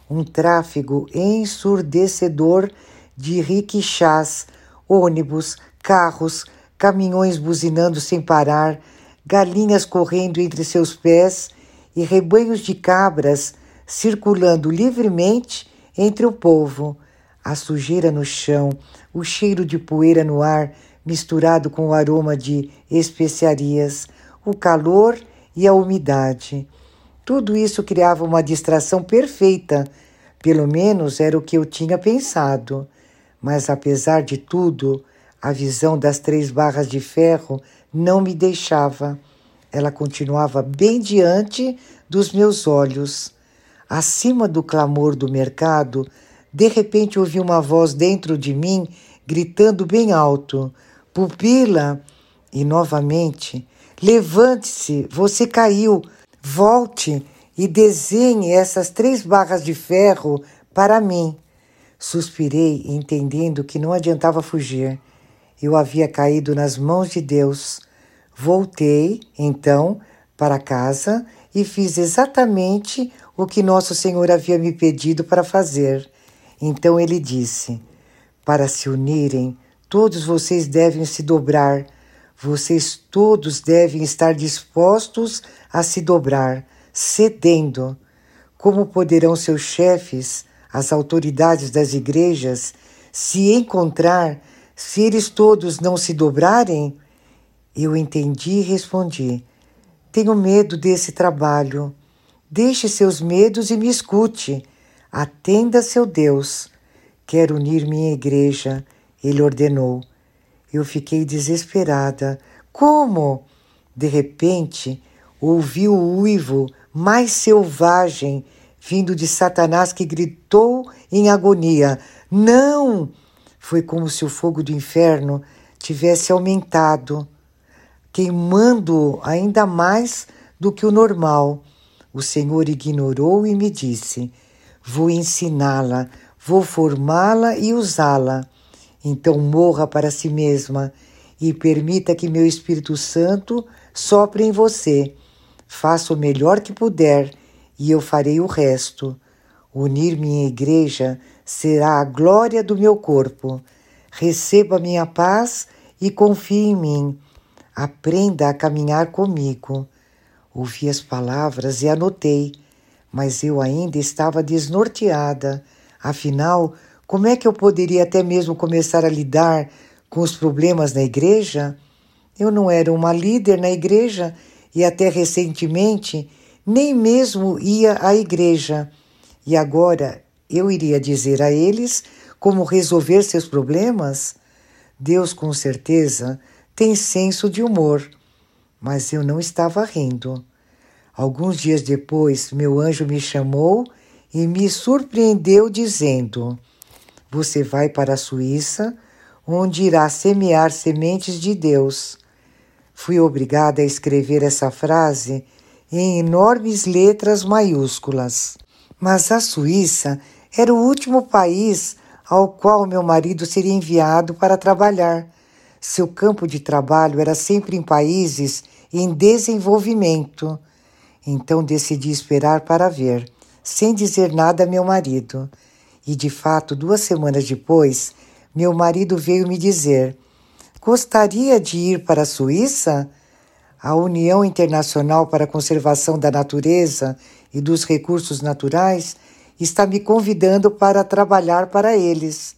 um 0.10 0.24
tráfego 0.24 1.06
ensurdecedor 1.14 2.72
de 3.16 3.42
riquixás, 3.42 4.48
ônibus, 4.88 5.58
carros, 5.84 6.46
caminhões 6.78 7.38
buzinando 7.38 8.00
sem 8.00 8.22
parar, 8.22 8.80
galinhas 9.26 9.84
correndo 9.84 10.40
entre 10.40 10.64
seus 10.64 10.96
pés 10.96 11.50
e 11.94 12.04
rebanhos 12.04 12.62
de 12.62 12.74
cabras 12.74 13.54
circulando 13.88 14.70
livremente 14.70 15.68
entre 15.98 16.26
o 16.26 16.32
povo, 16.32 16.98
a 17.44 17.56
sujeira 17.56 18.12
no 18.12 18.26
chão, 18.26 18.70
o 19.14 19.24
cheiro 19.24 19.66
de 19.66 19.80
poeira 19.80 20.24
no 20.24 20.44
ar 20.44 20.74
misturado 21.06 21.70
com 21.70 21.88
o 21.88 21.94
aroma 21.94 22.36
de 22.36 22.70
especiarias, 22.92 24.08
o 24.46 24.54
calor 24.54 25.18
e 25.56 25.66
a 25.66 25.74
umidade. 25.74 26.68
Tudo 27.26 27.56
isso 27.56 27.82
criava 27.82 28.26
uma 28.26 28.44
distração 28.44 29.02
perfeita, 29.02 29.86
pelo 30.44 30.68
menos 30.68 31.22
era 31.22 31.38
o 31.38 31.42
que 31.42 31.58
eu 31.58 31.66
tinha 31.66 31.98
pensado. 31.98 32.86
Mas 33.42 33.70
apesar 33.70 34.22
de 34.22 34.38
tudo, 34.38 35.04
a 35.42 35.54
visão 35.54 35.98
das 35.98 36.20
três 36.20 36.52
barras 36.52 36.88
de 36.88 37.00
ferro 37.00 37.62
não 37.94 38.20
me 38.20 38.36
deixava. 38.36 39.18
Ela 39.72 39.92
continuava 39.92 40.62
bem 40.62 41.00
diante 41.00 41.78
dos 42.10 42.34
meus 42.34 42.68
olhos. 42.68 43.37
Acima 43.90 44.48
do 44.48 44.62
clamor 44.62 45.16
do 45.16 45.32
mercado, 45.32 46.06
de 46.54 46.68
repente 46.68 47.18
ouvi 47.18 47.40
uma 47.40 47.62
voz 47.62 47.94
dentro 47.94 48.38
de 48.38 48.54
mim 48.54 48.88
gritando 49.26 49.86
bem 49.86 50.12
alto: 50.12 50.74
Pupila! 51.14 52.02
E 52.52 52.66
novamente: 52.66 53.68
Levante-se, 54.02 55.08
você 55.12 55.48
caiu, 55.48 56.02
volte 56.42 57.26
e 57.58 57.68
desenhe 57.68 58.52
essas 58.52 58.90
três 58.90 59.22
barras 59.24 59.64
de 59.64 59.74
ferro 59.74 60.44
para 60.74 61.02
mim. 61.02 61.36
Suspirei, 61.98 62.84
entendendo 62.86 63.64
que 63.64 63.80
não 63.80 63.92
adiantava 63.92 64.42
fugir. 64.42 65.00
Eu 65.62 65.76
havia 65.76 66.08
caído 66.08 66.54
nas 66.54 66.78
mãos 66.78 67.10
de 67.10 67.22
Deus. 67.22 67.80
Voltei, 68.36 69.20
então, 69.38 70.00
para 70.38 70.60
casa 70.60 71.26
e 71.60 71.66
fiz 71.66 71.98
exatamente 71.98 73.12
o 73.36 73.48
que 73.48 73.64
Nosso 73.64 73.96
Senhor 73.96 74.30
havia 74.30 74.60
me 74.60 74.72
pedido 74.72 75.24
para 75.24 75.44
fazer. 75.44 76.08
Então 76.62 77.00
ele 77.00 77.20
disse: 77.20 77.82
Para 78.46 78.68
se 78.68 78.88
unirem, 78.88 79.58
todos 79.90 80.24
vocês 80.24 80.68
devem 80.68 81.04
se 81.04 81.24
dobrar, 81.24 81.88
vocês 82.40 82.96
todos 82.96 83.60
devem 83.60 84.04
estar 84.04 84.36
dispostos 84.36 85.42
a 85.74 85.82
se 85.82 86.00
dobrar, 86.00 86.64
cedendo. 86.94 87.98
Como 88.56 88.86
poderão 88.86 89.36
seus 89.36 89.62
chefes, 89.62 90.46
as 90.72 90.94
autoridades 90.94 91.72
das 91.72 91.96
igrejas, 91.96 92.76
se 93.12 93.52
encontrar 93.52 94.40
se 94.76 95.02
eles 95.02 95.28
todos 95.28 95.80
não 95.80 95.98
se 95.98 96.14
dobrarem? 96.14 96.96
Eu 97.76 97.96
entendi 97.96 98.60
e 98.60 98.62
respondi: 98.62 99.44
Tenho 100.18 100.34
medo 100.34 100.76
desse 100.76 101.12
trabalho. 101.12 101.94
Deixe 102.50 102.90
seus 102.90 103.22
medos 103.22 103.70
e 103.70 103.78
me 103.78 103.88
escute. 103.88 104.64
Atenda 105.12 105.80
seu 105.84 106.08
Deus. 106.08 106.72
Quero 107.24 107.58
unir 107.58 107.86
minha 107.86 108.14
igreja, 108.14 108.84
ele 109.24 109.44
ordenou. 109.44 110.02
Eu 110.74 110.84
fiquei 110.84 111.24
desesperada. 111.24 112.40
Como? 112.74 113.46
De 113.96 114.08
repente, 114.08 115.04
ouvi 115.40 115.88
o 115.88 115.96
uivo 115.96 116.66
mais 116.92 117.32
selvagem 117.32 118.44
vindo 118.80 119.16
de 119.16 119.28
Satanás 119.28 119.94
que 119.94 120.04
gritou 120.04 120.92
em 121.12 121.30
agonia: 121.30 122.00
Não! 122.32 123.12
Foi 123.60 123.84
como 123.84 124.10
se 124.10 124.26
o 124.26 124.30
fogo 124.30 124.64
do 124.64 124.72
inferno 124.72 125.44
tivesse 125.78 126.32
aumentado 126.32 127.28
queimando 128.18 129.20
ainda 129.22 129.68
mais 129.68 130.26
do 130.60 130.72
que 130.72 130.88
o 130.88 130.92
normal. 130.92 131.62
O 132.12 132.20
Senhor 132.20 132.68
ignorou 132.68 133.46
e 133.46 133.54
me 133.54 133.70
disse: 133.70 134.34
Vou 134.84 135.08
ensiná-la, 135.08 136.10
vou 136.44 136.64
formá-la 136.64 137.56
e 137.56 137.76
usá-la. 137.76 138.44
Então 139.06 139.38
morra 139.38 139.86
para 139.86 140.10
si 140.10 140.30
mesma 140.30 140.92
e 141.40 141.54
permita 141.54 142.16
que 142.16 142.28
meu 142.28 142.44
Espírito 142.44 142.98
Santo 142.98 143.64
sopre 143.94 144.46
em 144.46 144.52
você. 144.52 145.14
Faça 145.68 146.12
o 146.12 146.18
melhor 146.18 146.60
que 146.62 146.74
puder 146.74 147.32
e 147.78 147.92
eu 147.92 148.02
farei 148.02 148.40
o 148.40 148.48
resto. 148.48 149.16
Unir 149.72 150.18
minha 150.18 150.48
igreja 150.48 151.20
será 151.46 152.02
a 152.02 152.04
glória 152.04 152.64
do 152.64 152.76
meu 152.76 152.96
corpo. 152.96 153.62
Receba 154.12 154.80
minha 154.80 155.06
paz 155.06 155.68
e 156.02 156.10
confie 156.10 156.70
em 156.70 156.76
mim. 156.76 157.20
Aprenda 157.78 158.50
a 158.50 158.56
caminhar 158.56 159.12
comigo. 159.12 159.88
Ouvi 160.52 160.90
as 160.90 161.00
palavras 161.00 161.84
e 161.84 161.88
anotei, 161.88 162.54
mas 163.12 163.44
eu 163.44 163.62
ainda 163.62 164.00
estava 164.00 164.42
desnorteada. 164.42 165.64
Afinal, 166.02 166.74
como 167.06 167.28
é 167.28 167.36
que 167.36 167.48
eu 167.48 167.54
poderia 167.54 168.02
até 168.02 168.24
mesmo 168.24 168.56
começar 168.56 169.06
a 169.06 169.10
lidar 169.10 169.70
com 170.10 170.22
os 170.22 170.36
problemas 170.36 170.92
na 170.92 171.04
igreja? 171.04 171.78
Eu 172.40 172.50
não 172.50 172.72
era 172.72 172.92
uma 172.92 173.14
líder 173.14 173.62
na 173.62 173.70
igreja 173.70 174.34
e 174.74 174.84
até 174.84 175.08
recentemente 175.08 176.28
nem 176.66 176.96
mesmo 176.96 177.60
ia 177.60 178.00
à 178.02 178.16
igreja. 178.16 178.90
E 179.46 179.56
agora 179.56 180.24
eu 180.50 180.72
iria 180.72 181.00
dizer 181.00 181.44
a 181.44 181.52
eles 181.52 182.04
como 182.40 182.64
resolver 182.64 183.22
seus 183.22 183.46
problemas? 183.46 184.36
Deus, 185.00 185.32
com 185.32 185.54
certeza, 185.54 186.40
tem 186.78 186.94
senso 186.94 187.50
de 187.50 187.64
humor, 187.64 188.08
mas 188.80 189.12
eu 189.12 189.24
não 189.24 189.40
estava 189.40 189.84
rindo. 189.84 190.46
Alguns 191.12 191.58
dias 191.58 191.82
depois, 191.82 192.52
meu 192.52 192.80
anjo 192.80 193.04
me 193.04 193.20
chamou 193.20 193.84
e 194.32 194.46
me 194.46 194.70
surpreendeu 194.70 195.72
dizendo: 195.72 196.56
Você 197.32 197.64
vai 197.64 197.90
para 197.90 198.14
a 198.14 198.18
Suíça, 198.18 198.96
onde 199.46 199.86
irá 199.86 200.08
semear 200.08 200.72
sementes 200.72 201.42
de 201.42 201.56
Deus. 201.56 202.20
Fui 202.94 203.20
obrigada 203.20 203.82
a 203.82 203.86
escrever 203.86 204.44
essa 204.44 204.70
frase 204.70 205.44
em 205.92 206.20
enormes 206.20 206.86
letras 206.86 207.44
maiúsculas. 207.44 208.56
Mas 209.00 209.32
a 209.32 209.40
Suíça 209.40 210.22
era 210.56 210.72
o 210.72 210.86
último 210.86 211.24
país 211.24 211.98
ao 212.30 212.50
qual 212.50 212.86
meu 212.86 213.02
marido 213.02 213.48
seria 213.48 213.74
enviado 213.74 214.36
para 214.36 214.56
trabalhar 214.56 215.28
seu 215.80 216.08
campo 216.08 216.48
de 216.48 216.60
trabalho 216.60 217.20
era 217.20 217.36
sempre 217.36 217.78
em 217.78 217.82
países 217.82 218.64
em 218.92 219.14
desenvolvimento. 219.14 220.58
Então 221.26 221.64
decidi 221.64 222.10
esperar 222.10 222.62
para 222.62 222.90
ver, 222.90 223.30
sem 223.64 223.94
dizer 223.94 224.34
nada 224.34 224.64
a 224.64 224.68
meu 224.68 224.84
marido. 224.84 225.50
E 226.06 226.16
de 226.16 226.30
fato, 226.30 226.76
duas 226.76 227.02
semanas 227.02 227.46
depois, 227.46 228.14
meu 228.56 228.74
marido 228.74 229.18
veio 229.18 229.48
me 229.48 229.58
dizer: 229.58 230.18
Gostaria 230.82 231.60
de 231.60 231.78
ir 231.78 232.06
para 232.06 232.22
a 232.22 232.26
Suíça? 232.26 233.10
A 233.80 233.94
União 233.94 234.44
Internacional 234.44 235.28
para 235.28 235.44
a 235.44 235.48
Conservação 235.48 236.18
da 236.18 236.32
Natureza 236.32 237.16
e 237.54 237.62
dos 237.62 237.84
Recursos 237.84 238.42
Naturais 238.42 239.16
está 239.60 239.86
me 239.86 240.00
convidando 240.00 240.72
para 240.72 241.04
trabalhar 241.04 241.68
para 241.68 241.96
eles. 241.96 242.57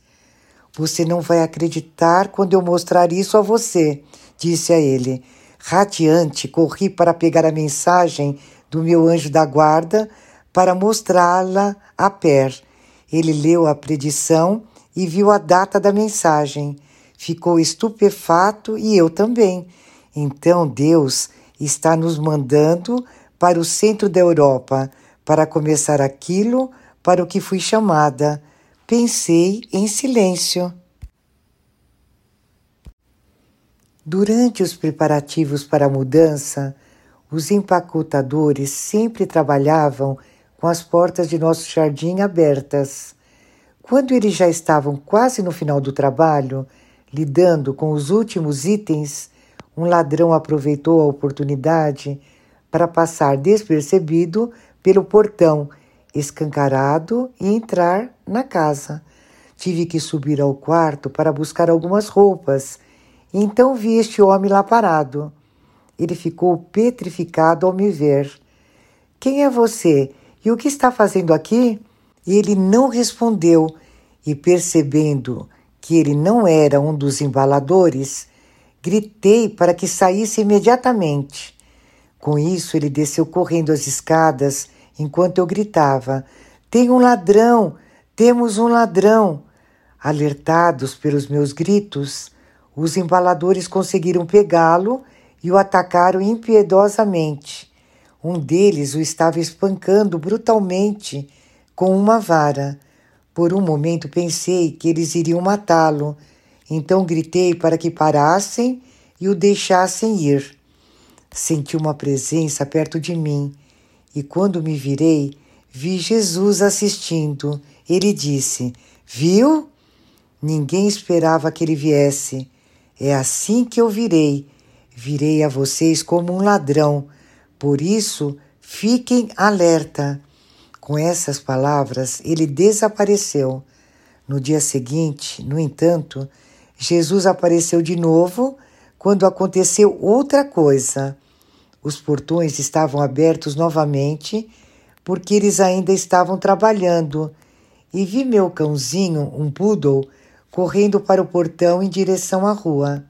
Você 0.80 1.04
não 1.04 1.20
vai 1.20 1.44
acreditar 1.44 2.30
quando 2.30 2.54
eu 2.54 2.62
mostrar 2.62 3.12
isso 3.12 3.38
a 3.38 3.42
você, 3.42 4.02
disse 4.38 4.72
a 4.72 4.80
ele. 4.80 5.22
Radiante, 5.58 6.48
corri 6.48 6.90
para 6.90 7.14
pegar 7.14 7.46
a 7.46 7.52
mensagem 7.52 8.40
do 8.72 8.82
meu 8.82 9.06
anjo 9.06 9.30
da 9.30 9.46
guarda 9.46 10.10
para 10.54 10.74
mostrá-la 10.74 11.76
a 11.98 12.10
pé. 12.10 12.54
Ele 13.12 13.34
leu 13.34 13.68
a 13.68 13.76
predição 13.76 14.64
e 14.96 15.06
viu 15.06 15.30
a 15.30 15.38
data 15.38 15.82
da 15.82 15.92
mensagem. 15.92 16.78
Ficou 17.18 17.60
estupefato 17.60 18.78
e 18.78 18.96
eu 18.96 19.10
também. 19.10 19.68
Então 20.16 20.66
Deus 20.66 21.30
está 21.60 21.98
nos 21.98 22.18
mandando 22.18 23.04
para 23.38 23.60
o 23.60 23.66
centro 23.66 24.08
da 24.08 24.22
Europa 24.22 24.90
para 25.26 25.46
começar 25.46 26.00
aquilo 26.00 26.72
para 27.04 27.22
o 27.22 27.28
que 27.28 27.42
fui 27.42 27.60
chamada. 27.60 28.42
Pensei 28.90 29.62
em 29.72 29.88
silêncio. 29.88 30.74
Durante 34.04 34.64
os 34.64 34.76
preparativos 34.76 35.64
para 35.64 35.86
a 35.86 35.90
mudança, 35.90 36.76
os 37.30 37.52
empacotadores 37.52 38.72
sempre 38.72 39.28
trabalhavam 39.28 40.18
com 40.58 40.66
as 40.66 40.82
portas 40.82 41.30
de 41.30 41.38
nosso 41.38 41.70
jardim 41.70 42.22
abertas. 42.22 43.14
Quando 43.80 44.12
eles 44.12 44.34
já 44.34 44.50
estavam 44.50 44.96
quase 44.96 45.44
no 45.44 45.52
final 45.52 45.80
do 45.80 45.94
trabalho, 45.94 46.66
lidando 47.14 47.76
com 47.76 47.92
os 47.92 48.10
últimos 48.10 48.66
itens, 48.66 49.30
um 49.78 49.86
ladrão 49.86 50.34
aproveitou 50.34 51.00
a 51.00 51.06
oportunidade 51.06 52.20
para 52.72 52.88
passar 52.88 53.38
despercebido 53.38 54.52
pelo 54.82 55.04
portão 55.04 55.70
escancarado 56.14 57.30
e 57.40 57.48
entrar 57.48 58.14
na 58.28 58.44
casa. 58.44 59.04
Tive 59.56 59.86
que 59.86 60.00
subir 60.00 60.40
ao 60.40 60.54
quarto 60.54 61.10
para 61.10 61.32
buscar 61.32 61.70
algumas 61.70 62.08
roupas. 62.08 62.80
E 63.34 63.44
então 63.44 63.76
vi 63.76 63.98
este 63.98 64.22
homem 64.22 64.50
lá 64.50 64.64
parado. 64.64 65.32
Ele 65.98 66.16
ficou 66.16 66.58
petrificado 66.58 67.68
ao 67.68 67.74
me 67.74 67.90
ver. 67.92 68.32
Quem 69.20 69.44
é 69.44 69.50
você 69.50 70.12
e 70.44 70.50
o 70.50 70.58
que 70.58 70.68
está 70.68 70.92
fazendo 70.92 71.34
aqui? 71.34 71.80
E 72.26 72.38
ele 72.38 72.56
não 72.56 72.88
respondeu, 72.88 73.68
e 74.26 74.36
percebendo 74.36 75.50
que 75.82 75.98
ele 75.98 76.16
não 76.16 76.48
era 76.48 76.80
um 76.80 76.94
dos 76.94 77.20
embaladores, 77.22 78.28
gritei 78.82 79.50
para 79.50 79.74
que 79.74 79.88
saísse 79.88 80.42
imediatamente. 80.42 81.58
Com 82.20 82.38
isso, 82.38 82.78
ele 82.78 82.90
desceu 82.90 83.26
correndo 83.26 83.72
as 83.72 83.88
escadas 83.88 84.70
enquanto 85.00 85.38
eu 85.38 85.48
gritava: 85.48 86.26
Tem 86.70 86.92
um 86.92 87.00
ladrão! 87.00 87.76
Temos 88.16 88.58
um 88.58 88.68
ladrão! 88.68 89.44
Alertados 90.02 90.94
pelos 90.94 91.28
meus 91.28 91.54
gritos, 91.54 92.32
os 92.76 92.98
embaladores 92.98 93.68
conseguiram 93.68 94.26
pegá-lo 94.26 95.02
e 95.42 95.52
o 95.52 95.58
atacaram 95.58 96.22
impiedosamente. 96.22 97.72
Um 98.22 98.38
deles 98.38 98.94
o 98.94 99.00
estava 99.00 99.40
espancando 99.40 100.20
brutalmente 100.20 101.28
com 101.74 101.98
uma 101.98 102.20
vara. 102.20 102.78
Por 103.34 103.54
um 103.54 103.62
momento 103.62 104.10
pensei 104.10 104.72
que 104.72 104.90
eles 104.90 105.16
iriam 105.16 105.40
matá-lo, 105.40 106.18
então 106.70 107.06
gritei 107.06 107.56
para 107.56 107.78
que 107.78 107.90
parassem 107.90 108.82
e 109.20 109.30
o 109.30 109.36
deixassem 109.36 110.18
ir. 110.18 110.58
Senti 111.32 111.78
uma 111.78 111.94
presença 111.94 112.66
perto 112.66 113.00
de 113.00 113.16
mim 113.16 113.54
e 114.16 114.24
quando 114.24 114.64
me 114.64 114.76
virei, 114.76 115.38
vi 115.72 115.98
Jesus 115.98 116.62
assistindo. 116.62 117.62
Ele 117.88 118.14
disse: 118.14 118.74
Viu? 119.06 119.70
Ninguém 120.42 120.88
esperava 120.88 121.52
que 121.52 121.64
ele 121.64 121.76
viesse. 121.76 122.50
É 123.00 123.14
assim 123.14 123.66
que 123.66 123.80
eu 123.80 123.90
virei. 123.90 124.48
Virei 124.96 125.44
a 125.44 125.50
vocês 125.50 126.02
como 126.02 126.34
um 126.34 126.42
ladrão. 126.42 127.08
Por 127.58 127.82
isso, 127.82 128.38
fiquem 128.62 129.30
alerta. 129.36 130.20
Com 130.80 130.98
essas 130.98 131.40
palavras, 131.40 132.22
ele 132.24 132.48
desapareceu. 132.48 133.64
No 134.28 134.40
dia 134.40 134.62
seguinte, 134.62 135.44
no 135.44 135.60
entanto, 135.60 136.28
Jesus 136.78 137.26
apareceu 137.26 137.82
de 137.82 137.96
novo 137.96 138.58
quando 138.98 139.26
aconteceu 139.26 139.98
outra 140.02 140.44
coisa. 140.46 141.18
Os 141.90 142.00
portões 142.00 142.60
estavam 142.60 143.02
abertos 143.02 143.56
novamente 143.56 144.48
porque 145.04 145.34
eles 145.34 145.60
ainda 145.60 145.92
estavam 145.92 146.38
trabalhando 146.38 147.34
e 147.92 148.06
vi 148.06 148.24
meu 148.24 148.48
cãozinho, 148.52 149.34
um 149.36 149.50
poodle, 149.50 150.08
correndo 150.52 151.00
para 151.00 151.20
o 151.20 151.26
portão 151.26 151.82
em 151.82 151.90
direção 151.90 152.46
à 152.46 152.52
rua. 152.52 153.04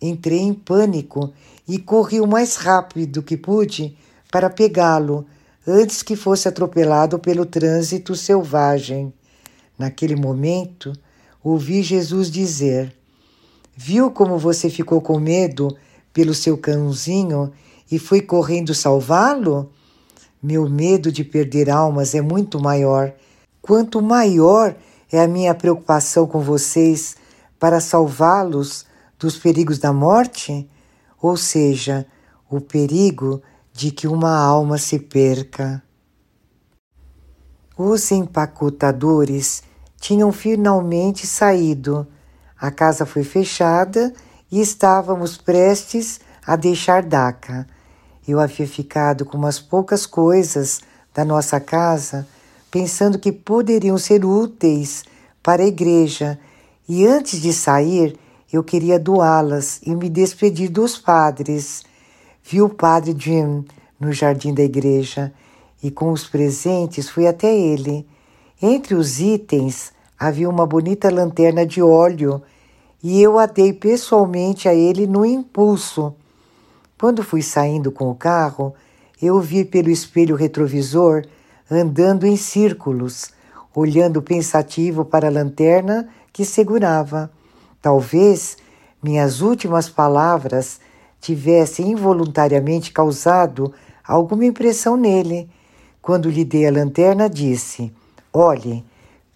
Entrei 0.00 0.38
em 0.38 0.54
pânico 0.54 1.32
e 1.66 1.80
corri 1.80 2.20
o 2.20 2.26
mais 2.28 2.54
rápido 2.54 3.24
que 3.24 3.36
pude 3.36 3.96
para 4.30 4.48
pegá-lo 4.48 5.26
antes 5.66 6.00
que 6.00 6.14
fosse 6.14 6.46
atropelado 6.46 7.18
pelo 7.18 7.44
trânsito 7.44 8.14
selvagem. 8.14 9.12
Naquele 9.76 10.14
momento, 10.14 10.92
ouvi 11.42 11.82
Jesus 11.82 12.30
dizer: 12.30 12.94
Viu 13.76 14.12
como 14.12 14.38
você 14.38 14.70
ficou 14.70 15.00
com 15.00 15.18
medo 15.18 15.76
pelo 16.12 16.32
seu 16.32 16.56
cãozinho 16.56 17.52
e 17.92 17.98
foi 17.98 18.22
correndo 18.22 18.74
salvá-lo? 18.74 19.70
Meu 20.42 20.66
medo 20.66 21.12
de 21.12 21.22
perder 21.22 21.68
almas 21.68 22.14
é 22.14 22.22
muito 22.22 22.58
maior. 22.58 23.12
Quanto 23.60 24.00
maior 24.00 24.74
é 25.12 25.20
a 25.20 25.28
minha 25.28 25.54
preocupação 25.54 26.26
com 26.26 26.40
vocês 26.40 27.16
para 27.60 27.80
salvá-los 27.80 28.86
dos 29.18 29.36
perigos 29.36 29.78
da 29.78 29.92
morte, 29.92 30.66
ou 31.20 31.36
seja, 31.36 32.06
o 32.50 32.62
perigo 32.62 33.42
de 33.74 33.90
que 33.90 34.08
uma 34.08 34.34
alma 34.34 34.78
se 34.78 34.98
perca. 34.98 35.82
Os 37.76 38.10
empacotadores 38.10 39.62
tinham 40.00 40.32
finalmente 40.32 41.26
saído. 41.26 42.06
A 42.58 42.70
casa 42.70 43.04
foi 43.04 43.22
fechada 43.22 44.14
e 44.50 44.62
estávamos 44.62 45.36
prestes 45.36 46.20
a 46.46 46.56
deixar 46.56 47.02
Daca. 47.02 47.66
Eu 48.26 48.38
havia 48.38 48.66
ficado 48.66 49.24
com 49.24 49.36
umas 49.36 49.58
poucas 49.58 50.06
coisas 50.06 50.80
da 51.14 51.24
nossa 51.24 51.58
casa, 51.58 52.26
pensando 52.70 53.18
que 53.18 53.32
poderiam 53.32 53.98
ser 53.98 54.24
úteis 54.24 55.04
para 55.42 55.62
a 55.62 55.66
igreja, 55.66 56.38
e 56.88 57.06
antes 57.06 57.40
de 57.40 57.52
sair, 57.52 58.18
eu 58.52 58.62
queria 58.62 58.98
doá-las 58.98 59.80
e 59.82 59.94
me 59.94 60.08
despedir 60.08 60.68
dos 60.68 60.98
padres. 60.98 61.84
Vi 62.42 62.60
o 62.60 62.68
padre 62.68 63.14
Jim 63.18 63.64
no 63.98 64.12
jardim 64.12 64.52
da 64.52 64.62
igreja 64.62 65.32
e 65.82 65.90
com 65.90 66.12
os 66.12 66.24
presentes 66.26 67.08
fui 67.08 67.26
até 67.26 67.54
ele. 67.54 68.06
Entre 68.60 68.94
os 68.94 69.20
itens 69.20 69.92
havia 70.18 70.48
uma 70.48 70.66
bonita 70.66 71.10
lanterna 71.10 71.64
de 71.64 71.82
óleo 71.82 72.42
e 73.02 73.20
eu 73.20 73.38
a 73.38 73.46
dei 73.46 73.72
pessoalmente 73.72 74.68
a 74.68 74.74
ele 74.74 75.06
no 75.06 75.24
impulso. 75.24 76.14
Quando 77.02 77.24
fui 77.24 77.42
saindo 77.42 77.90
com 77.90 78.08
o 78.08 78.14
carro, 78.14 78.72
eu 79.20 79.40
vi 79.40 79.64
pelo 79.64 79.90
espelho 79.90 80.36
retrovisor 80.36 81.24
andando 81.68 82.24
em 82.24 82.36
círculos, 82.36 83.30
olhando 83.74 84.22
pensativo 84.22 85.04
para 85.04 85.26
a 85.26 85.30
lanterna 85.32 86.08
que 86.32 86.44
segurava. 86.44 87.28
Talvez 87.82 88.56
minhas 89.02 89.40
últimas 89.40 89.88
palavras 89.88 90.78
tivessem 91.20 91.90
involuntariamente 91.90 92.92
causado 92.92 93.74
alguma 94.06 94.44
impressão 94.44 94.96
nele. 94.96 95.50
Quando 96.00 96.30
lhe 96.30 96.44
dei 96.44 96.68
a 96.68 96.70
lanterna, 96.70 97.28
disse: 97.28 97.92
Olhe, 98.32 98.84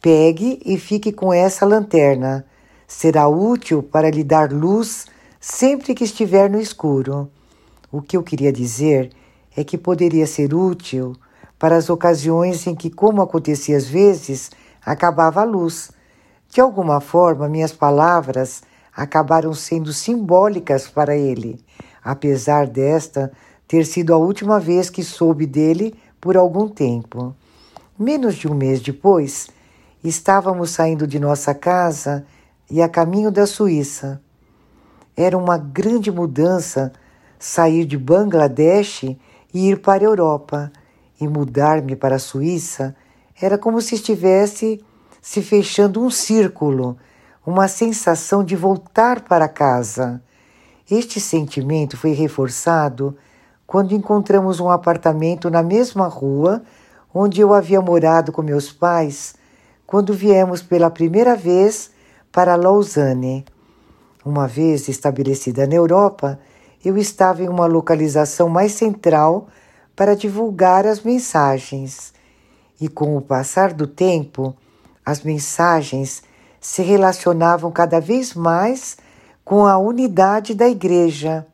pegue 0.00 0.62
e 0.64 0.78
fique 0.78 1.10
com 1.10 1.32
essa 1.32 1.66
lanterna. 1.66 2.46
Será 2.86 3.26
útil 3.26 3.82
para 3.82 4.08
lhe 4.08 4.22
dar 4.22 4.52
luz 4.52 5.06
sempre 5.40 5.96
que 5.96 6.04
estiver 6.04 6.48
no 6.48 6.60
escuro. 6.60 7.28
O 7.96 8.02
que 8.02 8.14
eu 8.14 8.22
queria 8.22 8.52
dizer 8.52 9.10
é 9.56 9.64
que 9.64 9.78
poderia 9.78 10.26
ser 10.26 10.52
útil 10.52 11.16
para 11.58 11.78
as 11.78 11.88
ocasiões 11.88 12.66
em 12.66 12.74
que, 12.74 12.90
como 12.90 13.22
acontecia 13.22 13.74
às 13.74 13.86
vezes, 13.86 14.50
acabava 14.84 15.40
a 15.40 15.44
luz. 15.44 15.90
De 16.50 16.60
alguma 16.60 17.00
forma, 17.00 17.48
minhas 17.48 17.72
palavras 17.72 18.62
acabaram 18.94 19.54
sendo 19.54 19.94
simbólicas 19.94 20.86
para 20.86 21.16
ele, 21.16 21.58
apesar 22.04 22.66
desta 22.66 23.32
ter 23.66 23.86
sido 23.86 24.12
a 24.12 24.18
última 24.18 24.60
vez 24.60 24.90
que 24.90 25.02
soube 25.02 25.46
dele 25.46 25.94
por 26.20 26.36
algum 26.36 26.68
tempo. 26.68 27.34
Menos 27.98 28.34
de 28.34 28.46
um 28.46 28.52
mês 28.52 28.82
depois, 28.82 29.48
estávamos 30.04 30.68
saindo 30.68 31.06
de 31.06 31.18
nossa 31.18 31.54
casa 31.54 32.26
e 32.70 32.82
a 32.82 32.90
caminho 32.90 33.30
da 33.30 33.46
Suíça. 33.46 34.20
Era 35.16 35.38
uma 35.38 35.56
grande 35.56 36.10
mudança 36.10 36.92
sair 37.38 37.84
de 37.84 37.96
Bangladesh 37.96 39.04
e 39.52 39.70
ir 39.70 39.80
para 39.80 40.02
a 40.02 40.06
Europa 40.06 40.72
e 41.20 41.26
mudar-me 41.26 41.96
para 41.96 42.16
a 42.16 42.20
Suíça 42.20 42.94
era 43.40 43.58
como 43.58 43.80
se 43.80 43.94
estivesse 43.94 44.82
se 45.20 45.42
fechando 45.42 46.02
um 46.02 46.10
círculo, 46.10 46.96
uma 47.44 47.68
sensação 47.68 48.44
de 48.44 48.54
voltar 48.54 49.22
para 49.22 49.48
casa. 49.48 50.22
Este 50.90 51.20
sentimento 51.20 51.96
foi 51.96 52.12
reforçado 52.12 53.16
quando 53.66 53.92
encontramos 53.92 54.60
um 54.60 54.70
apartamento 54.70 55.50
na 55.50 55.62
mesma 55.62 56.06
rua 56.06 56.62
onde 57.12 57.40
eu 57.40 57.52
havia 57.52 57.80
morado 57.80 58.30
com 58.30 58.42
meus 58.42 58.70
pais 58.70 59.34
quando 59.86 60.12
viemos 60.12 60.62
pela 60.62 60.90
primeira 60.90 61.34
vez 61.34 61.90
para 62.30 62.56
Lausanne. 62.56 63.44
Uma 64.24 64.46
vez 64.46 64.88
estabelecida 64.88 65.66
na 65.66 65.74
Europa, 65.74 66.38
eu 66.86 66.96
estava 66.96 67.42
em 67.42 67.48
uma 67.48 67.66
localização 67.66 68.48
mais 68.48 68.70
central 68.72 69.48
para 69.96 70.14
divulgar 70.14 70.86
as 70.86 71.02
mensagens. 71.02 72.14
E 72.80 72.88
com 72.88 73.16
o 73.16 73.20
passar 73.20 73.72
do 73.72 73.88
tempo, 73.88 74.54
as 75.04 75.22
mensagens 75.22 76.22
se 76.60 76.82
relacionavam 76.82 77.72
cada 77.72 78.00
vez 78.00 78.34
mais 78.34 78.96
com 79.44 79.66
a 79.66 79.76
unidade 79.76 80.54
da 80.54 80.68
igreja. 80.68 81.44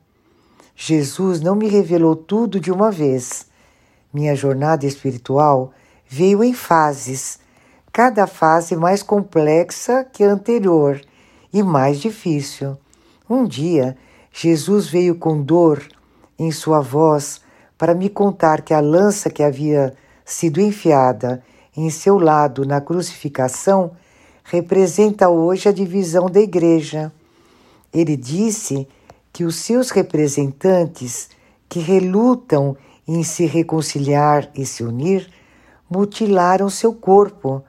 Jesus 0.76 1.40
não 1.40 1.54
me 1.54 1.66
revelou 1.66 2.14
tudo 2.14 2.60
de 2.60 2.70
uma 2.70 2.90
vez. 2.90 3.46
Minha 4.12 4.34
jornada 4.34 4.84
espiritual 4.84 5.72
veio 6.06 6.44
em 6.44 6.52
fases, 6.52 7.38
cada 7.90 8.26
fase 8.26 8.76
mais 8.76 9.02
complexa 9.02 10.04
que 10.04 10.22
a 10.24 10.30
anterior 10.30 11.00
e 11.50 11.62
mais 11.62 12.00
difícil. 12.00 12.76
Um 13.28 13.46
dia, 13.46 13.96
Jesus 14.32 14.88
veio 14.88 15.16
com 15.16 15.42
dor 15.42 15.86
em 16.38 16.50
sua 16.50 16.80
voz 16.80 17.40
para 17.76 17.94
me 17.94 18.08
contar 18.08 18.62
que 18.62 18.72
a 18.72 18.80
lança 18.80 19.28
que 19.28 19.42
havia 19.42 19.94
sido 20.24 20.60
enfiada 20.60 21.42
em 21.76 21.90
seu 21.90 22.18
lado 22.18 22.64
na 22.64 22.80
crucificação 22.80 23.92
representa 24.44 25.28
hoje 25.28 25.68
a 25.68 25.72
divisão 25.72 26.26
da 26.30 26.40
igreja. 26.40 27.12
Ele 27.92 28.16
disse 28.16 28.88
que 29.32 29.44
os 29.44 29.56
seus 29.56 29.90
representantes, 29.90 31.30
que 31.68 31.78
relutam 31.78 32.76
em 33.06 33.22
se 33.22 33.46
reconciliar 33.46 34.50
e 34.54 34.64
se 34.64 34.82
unir, 34.82 35.28
mutilaram 35.88 36.68
seu 36.70 36.92
corpo. 36.92 37.62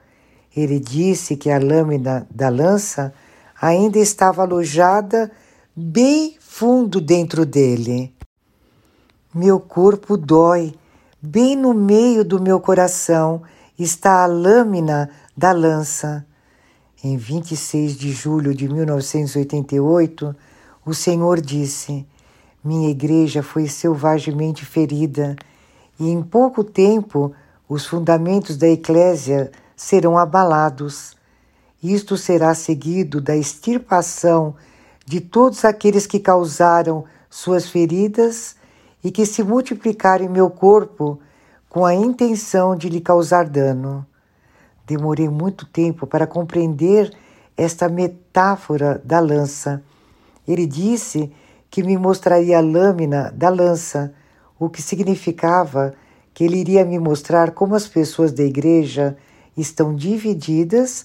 Ele 0.54 0.78
disse 0.78 1.36
que 1.36 1.50
a 1.50 1.58
lâmina 1.58 2.26
da 2.30 2.48
lança 2.48 3.12
ainda 3.60 3.98
estava 3.98 4.42
alojada 4.42 5.30
bem 5.74 6.36
fundo 6.56 7.00
dentro 7.00 7.44
dele. 7.44 8.14
Meu 9.34 9.58
corpo 9.58 10.16
dói, 10.16 10.72
bem 11.20 11.56
no 11.56 11.74
meio 11.74 12.24
do 12.24 12.40
meu 12.40 12.60
coração 12.60 13.42
está 13.76 14.22
a 14.22 14.26
lâmina 14.26 15.10
da 15.36 15.50
lança. 15.50 16.24
Em 17.02 17.16
26 17.16 17.96
de 17.96 18.12
julho 18.12 18.54
de 18.54 18.68
1988, 18.68 20.36
o 20.86 20.94
Senhor 20.94 21.40
disse: 21.40 22.06
Minha 22.62 22.88
igreja 22.88 23.42
foi 23.42 23.66
selvagemente 23.66 24.64
ferida, 24.64 25.34
e 25.98 26.08
em 26.08 26.22
pouco 26.22 26.62
tempo 26.62 27.32
os 27.68 27.84
fundamentos 27.84 28.56
da 28.56 28.68
Eclésia 28.68 29.50
serão 29.74 30.16
abalados. 30.16 31.16
Isto 31.82 32.16
será 32.16 32.54
seguido 32.54 33.20
da 33.20 33.36
extirpação 33.36 34.54
de 35.04 35.20
todos 35.20 35.64
aqueles 35.64 36.06
que 36.06 36.18
causaram 36.18 37.04
suas 37.28 37.68
feridas 37.68 38.56
e 39.02 39.10
que 39.10 39.26
se 39.26 39.42
multiplicaram 39.42 40.24
em 40.24 40.28
meu 40.28 40.48
corpo 40.48 41.18
com 41.68 41.84
a 41.84 41.94
intenção 41.94 42.76
de 42.76 42.88
lhe 42.88 43.00
causar 43.00 43.48
dano. 43.48 44.06
Demorei 44.86 45.28
muito 45.28 45.66
tempo 45.66 46.06
para 46.06 46.26
compreender 46.26 47.10
esta 47.56 47.88
metáfora 47.88 49.00
da 49.04 49.20
lança. 49.20 49.82
Ele 50.46 50.66
disse 50.66 51.32
que 51.70 51.82
me 51.82 51.96
mostraria 51.96 52.58
a 52.58 52.60
lâmina 52.60 53.32
da 53.34 53.48
lança, 53.48 54.14
o 54.58 54.68
que 54.70 54.80
significava 54.80 55.94
que 56.32 56.44
ele 56.44 56.58
iria 56.58 56.84
me 56.84 56.98
mostrar 56.98 57.52
como 57.52 57.74
as 57.74 57.86
pessoas 57.86 58.32
da 58.32 58.42
igreja 58.42 59.16
estão 59.56 59.94
divididas 59.94 61.04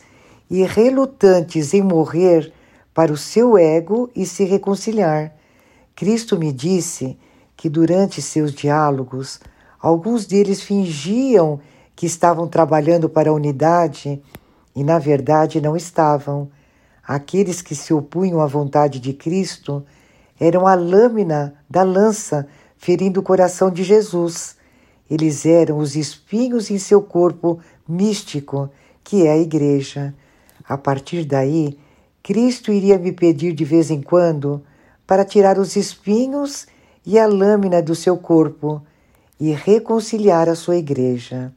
e 0.50 0.64
relutantes 0.64 1.74
em 1.74 1.82
morrer 1.82 2.52
para 2.93 3.12
o 3.12 3.17
seu 3.17 3.58
ego 3.58 4.10
e 4.15 4.25
se 4.25 4.43
reconciliar. 4.43 5.34
Cristo 5.95 6.38
me 6.38 6.52
disse 6.52 7.17
que 7.56 7.69
durante 7.69 8.21
seus 8.21 8.54
diálogos, 8.54 9.39
alguns 9.82 10.25
deles 10.25 10.62
fingiam 10.62 11.60
que 11.95 12.06
estavam 12.06 12.47
trabalhando 12.47 13.10
para 13.10 13.30
a 13.30 13.34
unidade 13.34 14.21
e, 14.75 14.84
na 14.84 14.97
verdade, 14.97 15.60
não 15.60 15.75
estavam. 15.75 16.49
Aqueles 17.06 17.62
que 17.62 17.75
se 17.75 17.93
opunham 17.93 18.39
à 18.39 18.45
vontade 18.45 18.99
de 18.99 19.12
Cristo 19.12 19.86
eram 20.39 20.65
a 20.65 20.75
lâmina 20.75 21.56
da 21.69 21.84
lança 21.84 22.47
ferindo 22.78 23.19
o 23.19 23.23
coração 23.23 23.69
de 23.69 23.84
Jesus. 23.84 24.56
Eles 25.12 25.45
eram 25.45 25.80
os 25.80 25.97
espinhos 25.97 26.71
em 26.71 26.78
seu 26.78 27.02
corpo 27.02 27.60
místico, 27.88 28.69
que 29.04 29.28
é 29.28 29.32
a 29.32 29.38
Igreja. 29.38 30.15
A 30.63 30.78
partir 30.78 31.25
daí, 31.25 31.78
Cristo 32.30 32.72
iria 32.72 33.00
me 33.00 33.12
pedir 33.12 33.54
de 33.54 33.65
vez 33.65 33.89
em 33.89 34.04
quando 34.04 34.62
para 35.08 35.26
tirar 35.26 35.58
os 35.58 35.76
espinhos 35.76 36.68
e 37.04 37.18
a 37.18 37.26
lâmina 37.26 37.82
do 37.82 37.96
seu 37.96 38.15
corpo 38.18 38.84
e 39.39 39.50
reconciliar 39.52 40.48
a 40.48 40.54
sua 40.54 40.76
Igreja. 40.76 41.52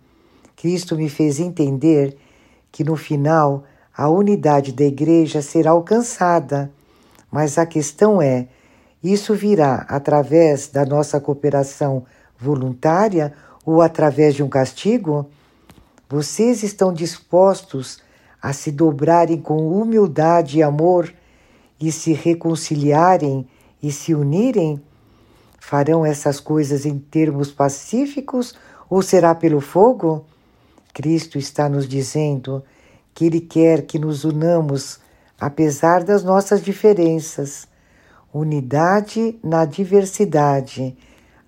Cristo 0.56 0.96
me 0.96 1.10
fez 1.10 1.38
entender 1.38 2.16
que 2.70 2.82
no 2.82 2.96
final 2.96 3.64
a 3.94 4.08
unidade 4.08 4.72
da 4.72 4.84
igreja 4.84 5.42
será 5.42 5.72
alcançada, 5.72 6.72
mas 7.30 7.58
a 7.58 7.66
questão 7.66 8.22
é: 8.22 8.48
isso 9.04 9.34
virá 9.34 9.84
através 9.90 10.68
da 10.68 10.86
nossa 10.86 11.20
cooperação 11.20 12.06
voluntária 12.38 13.34
ou 13.62 13.82
através 13.82 14.34
de 14.34 14.42
um 14.42 14.48
castigo? 14.48 15.28
Vocês 16.08 16.62
estão 16.62 16.94
dispostos 16.94 18.01
a 18.42 18.52
se 18.52 18.72
dobrarem 18.72 19.40
com 19.40 19.68
humildade 19.80 20.58
e 20.58 20.62
amor 20.62 21.14
e 21.80 21.92
se 21.92 22.12
reconciliarem 22.12 23.46
e 23.80 23.92
se 23.92 24.12
unirem? 24.12 24.82
Farão 25.60 26.04
essas 26.04 26.40
coisas 26.40 26.84
em 26.84 26.98
termos 26.98 27.52
pacíficos 27.52 28.54
ou 28.90 29.00
será 29.00 29.32
pelo 29.32 29.60
fogo? 29.60 30.26
Cristo 30.92 31.38
está 31.38 31.68
nos 31.68 31.86
dizendo 31.88 32.64
que 33.14 33.26
Ele 33.26 33.40
quer 33.40 33.82
que 33.82 33.98
nos 33.98 34.24
unamos, 34.24 34.98
apesar 35.40 36.02
das 36.02 36.24
nossas 36.24 36.62
diferenças. 36.62 37.68
Unidade 38.34 39.38
na 39.42 39.64
diversidade. 39.64 40.96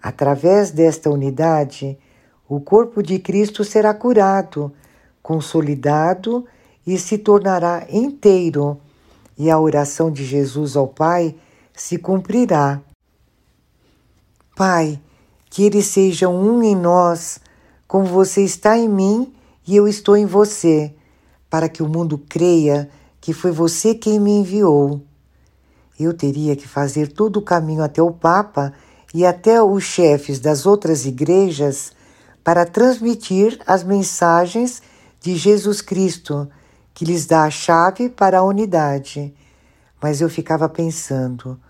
Através 0.01 0.71
desta 0.71 1.11
unidade, 1.11 1.99
o 2.49 2.61
corpo 2.61 3.03
de 3.03 3.19
Cristo 3.19 3.65
será 3.65 3.93
curado, 3.93 4.73
consolidado 5.23 6.47
e 6.87 6.99
se 6.99 7.19
tornará 7.19 7.87
inteiro, 7.91 8.79
e 9.37 9.51
a 9.51 9.59
oração 9.59 10.11
de 10.11 10.25
Jesus 10.25 10.77
ao 10.77 10.87
Pai 10.87 11.35
se 11.75 11.99
cumprirá. 11.99 12.81
Pai, 14.57 15.01
que 15.51 15.65
eles 15.65 15.87
sejam 15.87 16.35
um 16.35 16.63
em 16.63 16.77
nós 16.77 17.41
como 17.89 18.05
você 18.05 18.43
está 18.43 18.77
em 18.77 18.89
mim 18.89 19.33
e 19.67 19.75
eu 19.77 19.89
estou 19.89 20.17
em 20.17 20.27
você, 20.27 20.95
para 21.49 21.69
que 21.69 21.83
o 21.83 21.89
mundo 21.89 22.19
creia 22.29 22.89
que 23.21 23.33
foi 23.33 23.51
você 23.51 23.95
quem 23.95 24.21
me 24.21 24.33
enviou. 24.33 25.01
Eu 25.99 26.13
teria 26.13 26.55
que 26.55 26.69
fazer 26.69 27.09
todo 27.13 27.39
o 27.39 27.43
caminho 27.43 27.83
até 27.83 28.03
o 28.03 28.13
Papa 28.13 28.73
e 29.15 29.25
até 29.25 29.63
os 29.63 29.85
chefes 29.85 30.41
das 30.41 30.67
outras 30.67 31.07
igrejas 31.07 31.93
para 32.43 32.67
transmitir 32.67 33.59
as 33.67 33.83
mensagens 33.83 34.83
de 35.21 35.37
Jesus 35.37 35.81
Cristo, 35.81 36.49
que 36.95 37.05
lhes 37.05 37.27
dá 37.27 37.43
a 37.43 37.51
chave 37.51 38.09
para 38.09 38.39
a 38.39 38.45
unidade. 38.45 39.35
Mas 40.01 40.21
eu 40.21 40.31
ficava 40.31 40.69
pensando: 40.69 41.61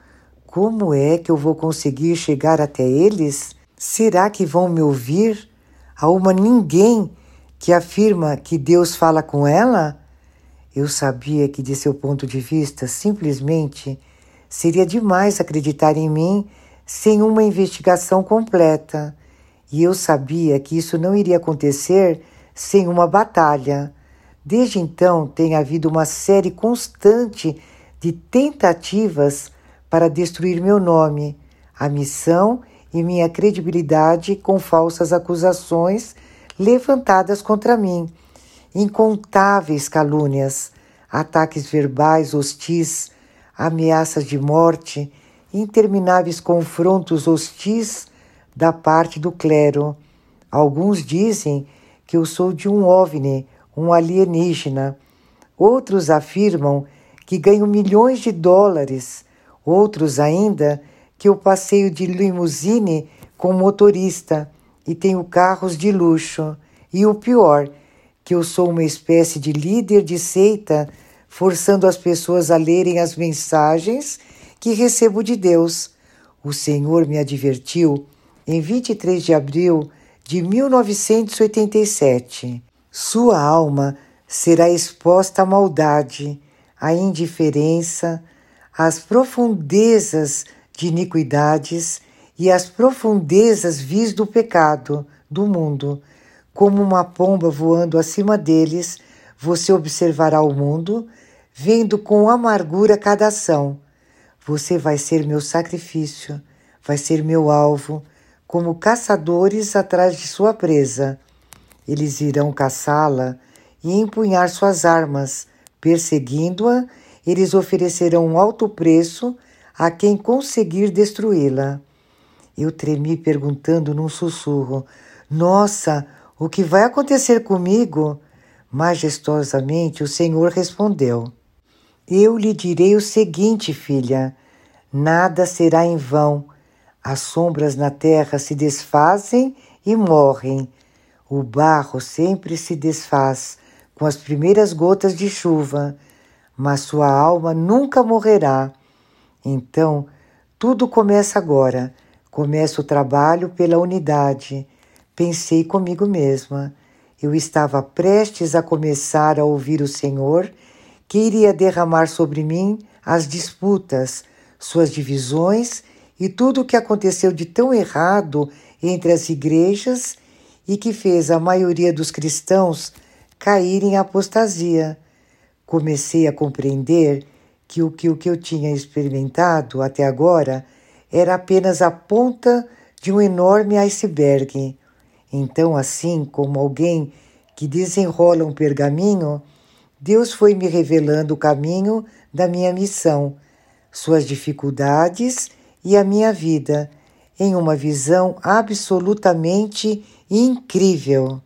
como 0.46 0.94
é 0.94 1.18
que 1.18 1.30
eu 1.30 1.36
vou 1.36 1.54
conseguir 1.54 2.14
chegar 2.14 2.60
até 2.60 2.82
eles? 2.86 3.56
Será 3.76 4.30
que 4.30 4.46
vão 4.46 4.68
me 4.68 4.80
ouvir? 4.82 5.52
a 5.96 6.08
uma 6.10 6.32
ninguém 6.32 7.10
que 7.58 7.72
afirma 7.72 8.36
que 8.36 8.58
Deus 8.58 8.96
fala 8.96 9.22
com 9.22 9.46
ela? 9.46 9.98
Eu 10.74 10.88
sabia 10.88 11.48
que, 11.48 11.62
de 11.62 11.76
seu 11.76 11.94
ponto 11.94 12.26
de 12.26 12.40
vista, 12.40 12.86
simplesmente 12.86 13.98
seria 14.48 14.84
demais 14.84 15.40
acreditar 15.40 15.96
em 15.96 16.10
mim 16.10 16.46
sem 16.84 17.22
uma 17.22 17.42
investigação 17.42 18.22
completa. 18.22 19.16
E 19.70 19.82
eu 19.82 19.94
sabia 19.94 20.58
que 20.60 20.76
isso 20.76 20.98
não 20.98 21.14
iria 21.14 21.36
acontecer 21.36 22.22
sem 22.54 22.88
uma 22.88 23.06
batalha. 23.06 23.94
Desde 24.44 24.78
então, 24.78 25.26
tem 25.26 25.54
havido 25.54 25.88
uma 25.88 26.04
série 26.04 26.50
constante 26.50 27.56
de 27.98 28.12
tentativas 28.12 29.50
para 29.88 30.10
destruir 30.10 30.60
meu 30.60 30.78
nome, 30.78 31.38
a 31.78 31.88
missão 31.88 32.60
e 32.92 33.02
minha 33.02 33.28
credibilidade 33.28 34.36
com 34.36 34.58
falsas 34.58 35.12
acusações 35.12 36.14
levantadas 36.58 37.40
contra 37.40 37.76
mim, 37.76 38.06
incontáveis 38.74 39.88
calúnias, 39.88 40.72
ataques 41.10 41.66
verbais 41.66 42.34
hostis, 42.34 43.10
ameaças 43.56 44.24
de 44.24 44.38
morte, 44.38 45.10
intermináveis 45.52 46.38
confrontos 46.38 47.26
hostis 47.26 48.08
da 48.54 48.72
parte 48.72 49.18
do 49.18 49.32
clero. 49.32 49.96
Alguns 50.50 51.04
dizem 51.04 51.66
que 52.06 52.16
eu 52.16 52.26
sou 52.26 52.52
de 52.52 52.68
um 52.68 52.84
OVNI, 52.84 53.46
um 53.76 53.92
alienígena. 53.92 54.98
Outros 55.56 56.10
afirmam 56.10 56.84
que 57.26 57.38
ganho 57.38 57.66
milhões 57.66 58.20
de 58.20 58.32
dólares. 58.32 59.24
Outros 59.64 60.18
ainda 60.18 60.82
que 61.18 61.28
eu 61.28 61.36
passeio 61.36 61.90
de 61.90 62.06
limusine 62.06 63.08
com 63.36 63.52
motorista 63.52 64.50
e 64.86 64.94
tenho 64.94 65.24
carros 65.24 65.76
de 65.76 65.90
luxo. 65.90 66.56
E 66.92 67.04
o 67.06 67.14
pior, 67.14 67.68
que 68.22 68.34
eu 68.34 68.44
sou 68.44 68.68
uma 68.70 68.84
espécie 68.84 69.38
de 69.38 69.52
líder 69.52 70.02
de 70.02 70.18
seita, 70.18 70.88
forçando 71.28 71.86
as 71.86 71.96
pessoas 71.96 72.50
a 72.50 72.56
lerem 72.56 72.98
as 72.98 73.16
mensagens 73.16 74.18
que 74.60 74.72
recebo 74.72 75.22
de 75.22 75.36
Deus. 75.36 75.90
O 76.42 76.52
Senhor 76.52 77.06
me 77.06 77.18
advertiu 77.18 78.06
em 78.46 78.60
23 78.60 79.22
de 79.22 79.32
abril 79.34 79.90
de 80.22 80.42
1987. 80.42 82.62
Sua 82.96 83.40
alma 83.40 83.96
será 84.24 84.70
exposta 84.70 85.42
à 85.42 85.44
maldade, 85.44 86.40
à 86.80 86.94
indiferença, 86.94 88.22
às 88.72 89.00
profundezas 89.00 90.44
de 90.70 90.86
iniquidades 90.86 92.00
e 92.38 92.52
as 92.52 92.66
profundezas 92.68 93.80
vis 93.80 94.12
do 94.12 94.24
pecado 94.24 95.04
do 95.28 95.44
mundo. 95.44 96.00
Como 96.52 96.80
uma 96.80 97.02
pomba 97.02 97.50
voando 97.50 97.98
acima 97.98 98.38
deles, 98.38 99.00
você 99.36 99.72
observará 99.72 100.40
o 100.40 100.54
mundo, 100.54 101.08
vendo 101.52 101.98
com 101.98 102.30
amargura 102.30 102.96
cada 102.96 103.26
ação. 103.26 103.76
Você 104.46 104.78
vai 104.78 104.98
ser 104.98 105.26
meu 105.26 105.40
sacrifício, 105.40 106.40
vai 106.80 106.96
ser 106.96 107.24
meu 107.24 107.50
alvo, 107.50 108.04
como 108.46 108.72
caçadores 108.76 109.74
atrás 109.74 110.16
de 110.16 110.28
sua 110.28 110.54
presa. 110.54 111.18
Eles 111.86 112.20
irão 112.20 112.52
caçá-la 112.52 113.36
e 113.82 113.92
empunhar 113.92 114.48
suas 114.48 114.84
armas, 114.84 115.46
perseguindo-a, 115.80 116.86
eles 117.26 117.54
oferecerão 117.54 118.26
um 118.26 118.38
alto 118.38 118.68
preço 118.68 119.36
a 119.76 119.90
quem 119.90 120.16
conseguir 120.16 120.90
destruí-la. 120.90 121.80
Eu 122.56 122.70
tremi 122.70 123.16
perguntando 123.16 123.94
num 123.94 124.08
sussurro: 124.08 124.86
Nossa, 125.30 126.06
o 126.38 126.48
que 126.48 126.62
vai 126.62 126.84
acontecer 126.84 127.40
comigo? 127.40 128.20
Majestosamente 128.70 130.02
o 130.02 130.08
Senhor 130.08 130.50
respondeu: 130.50 131.32
Eu 132.08 132.36
lhe 132.36 132.52
direi 132.52 132.96
o 132.96 133.00
seguinte, 133.00 133.72
filha: 133.72 134.34
nada 134.92 135.46
será 135.46 135.84
em 135.84 135.96
vão. 135.96 136.46
As 137.02 137.20
sombras 137.20 137.76
na 137.76 137.90
terra 137.90 138.38
se 138.38 138.54
desfazem 138.54 139.54
e 139.84 139.94
morrem. 139.94 140.68
O 141.36 141.42
barro 141.42 142.00
sempre 142.00 142.56
se 142.56 142.76
desfaz 142.76 143.58
com 143.92 144.06
as 144.06 144.16
primeiras 144.16 144.72
gotas 144.72 145.16
de 145.16 145.28
chuva, 145.28 145.96
mas 146.56 146.82
sua 146.82 147.10
alma 147.10 147.52
nunca 147.52 148.04
morrerá. 148.04 148.72
Então, 149.44 150.06
tudo 150.56 150.86
começa 150.86 151.36
agora. 151.36 151.92
Começa 152.30 152.80
o 152.80 152.84
trabalho 152.84 153.48
pela 153.48 153.78
unidade. 153.78 154.64
Pensei 155.16 155.64
comigo 155.64 156.06
mesma. 156.06 156.72
Eu 157.20 157.34
estava 157.34 157.82
prestes 157.82 158.54
a 158.54 158.62
começar 158.62 159.40
a 159.40 159.44
ouvir 159.44 159.82
o 159.82 159.88
Senhor, 159.88 160.48
que 161.08 161.18
iria 161.18 161.52
derramar 161.52 162.06
sobre 162.06 162.44
mim 162.44 162.78
as 163.04 163.26
disputas, 163.26 164.22
suas 164.56 164.88
divisões 164.88 165.82
e 166.16 166.28
tudo 166.28 166.60
o 166.60 166.64
que 166.64 166.76
aconteceu 166.76 167.32
de 167.32 167.44
tão 167.44 167.74
errado 167.74 168.48
entre 168.80 169.10
as 169.10 169.28
igrejas 169.28 170.22
e 170.66 170.76
que 170.76 170.92
fez 170.92 171.30
a 171.30 171.38
maioria 171.38 171.92
dos 171.92 172.10
cristãos 172.10 172.92
cair 173.38 173.82
em 173.82 173.96
apostasia. 173.96 174.98
Comecei 175.66 176.26
a 176.26 176.32
compreender 176.32 177.26
que 177.66 177.82
o 177.82 177.90
que, 177.90 178.08
o 178.08 178.16
que 178.16 178.28
eu 178.30 178.36
tinha 178.36 178.72
experimentado 178.74 179.82
até 179.82 180.04
agora 180.04 180.64
era 181.12 181.34
apenas 181.34 181.82
a 181.82 181.90
ponta 181.90 182.66
de 183.00 183.12
um 183.12 183.20
enorme 183.20 183.76
iceberg. 183.76 184.76
Então, 185.32 185.76
assim 185.76 186.24
como 186.24 186.58
alguém 186.58 187.12
que 187.56 187.66
desenrola 187.66 188.44
um 188.44 188.52
pergaminho, 188.52 189.42
Deus 190.00 190.32
foi 190.32 190.54
me 190.54 190.66
revelando 190.66 191.34
o 191.34 191.36
caminho 191.36 192.04
da 192.32 192.48
minha 192.48 192.72
missão, 192.72 193.36
suas 193.92 194.26
dificuldades 194.26 195.50
e 195.84 195.96
a 195.96 196.04
minha 196.04 196.32
vida, 196.32 196.90
em 197.38 197.54
uma 197.54 197.76
visão 197.76 198.36
absolutamente 198.42 200.04
incrível. 200.28 201.42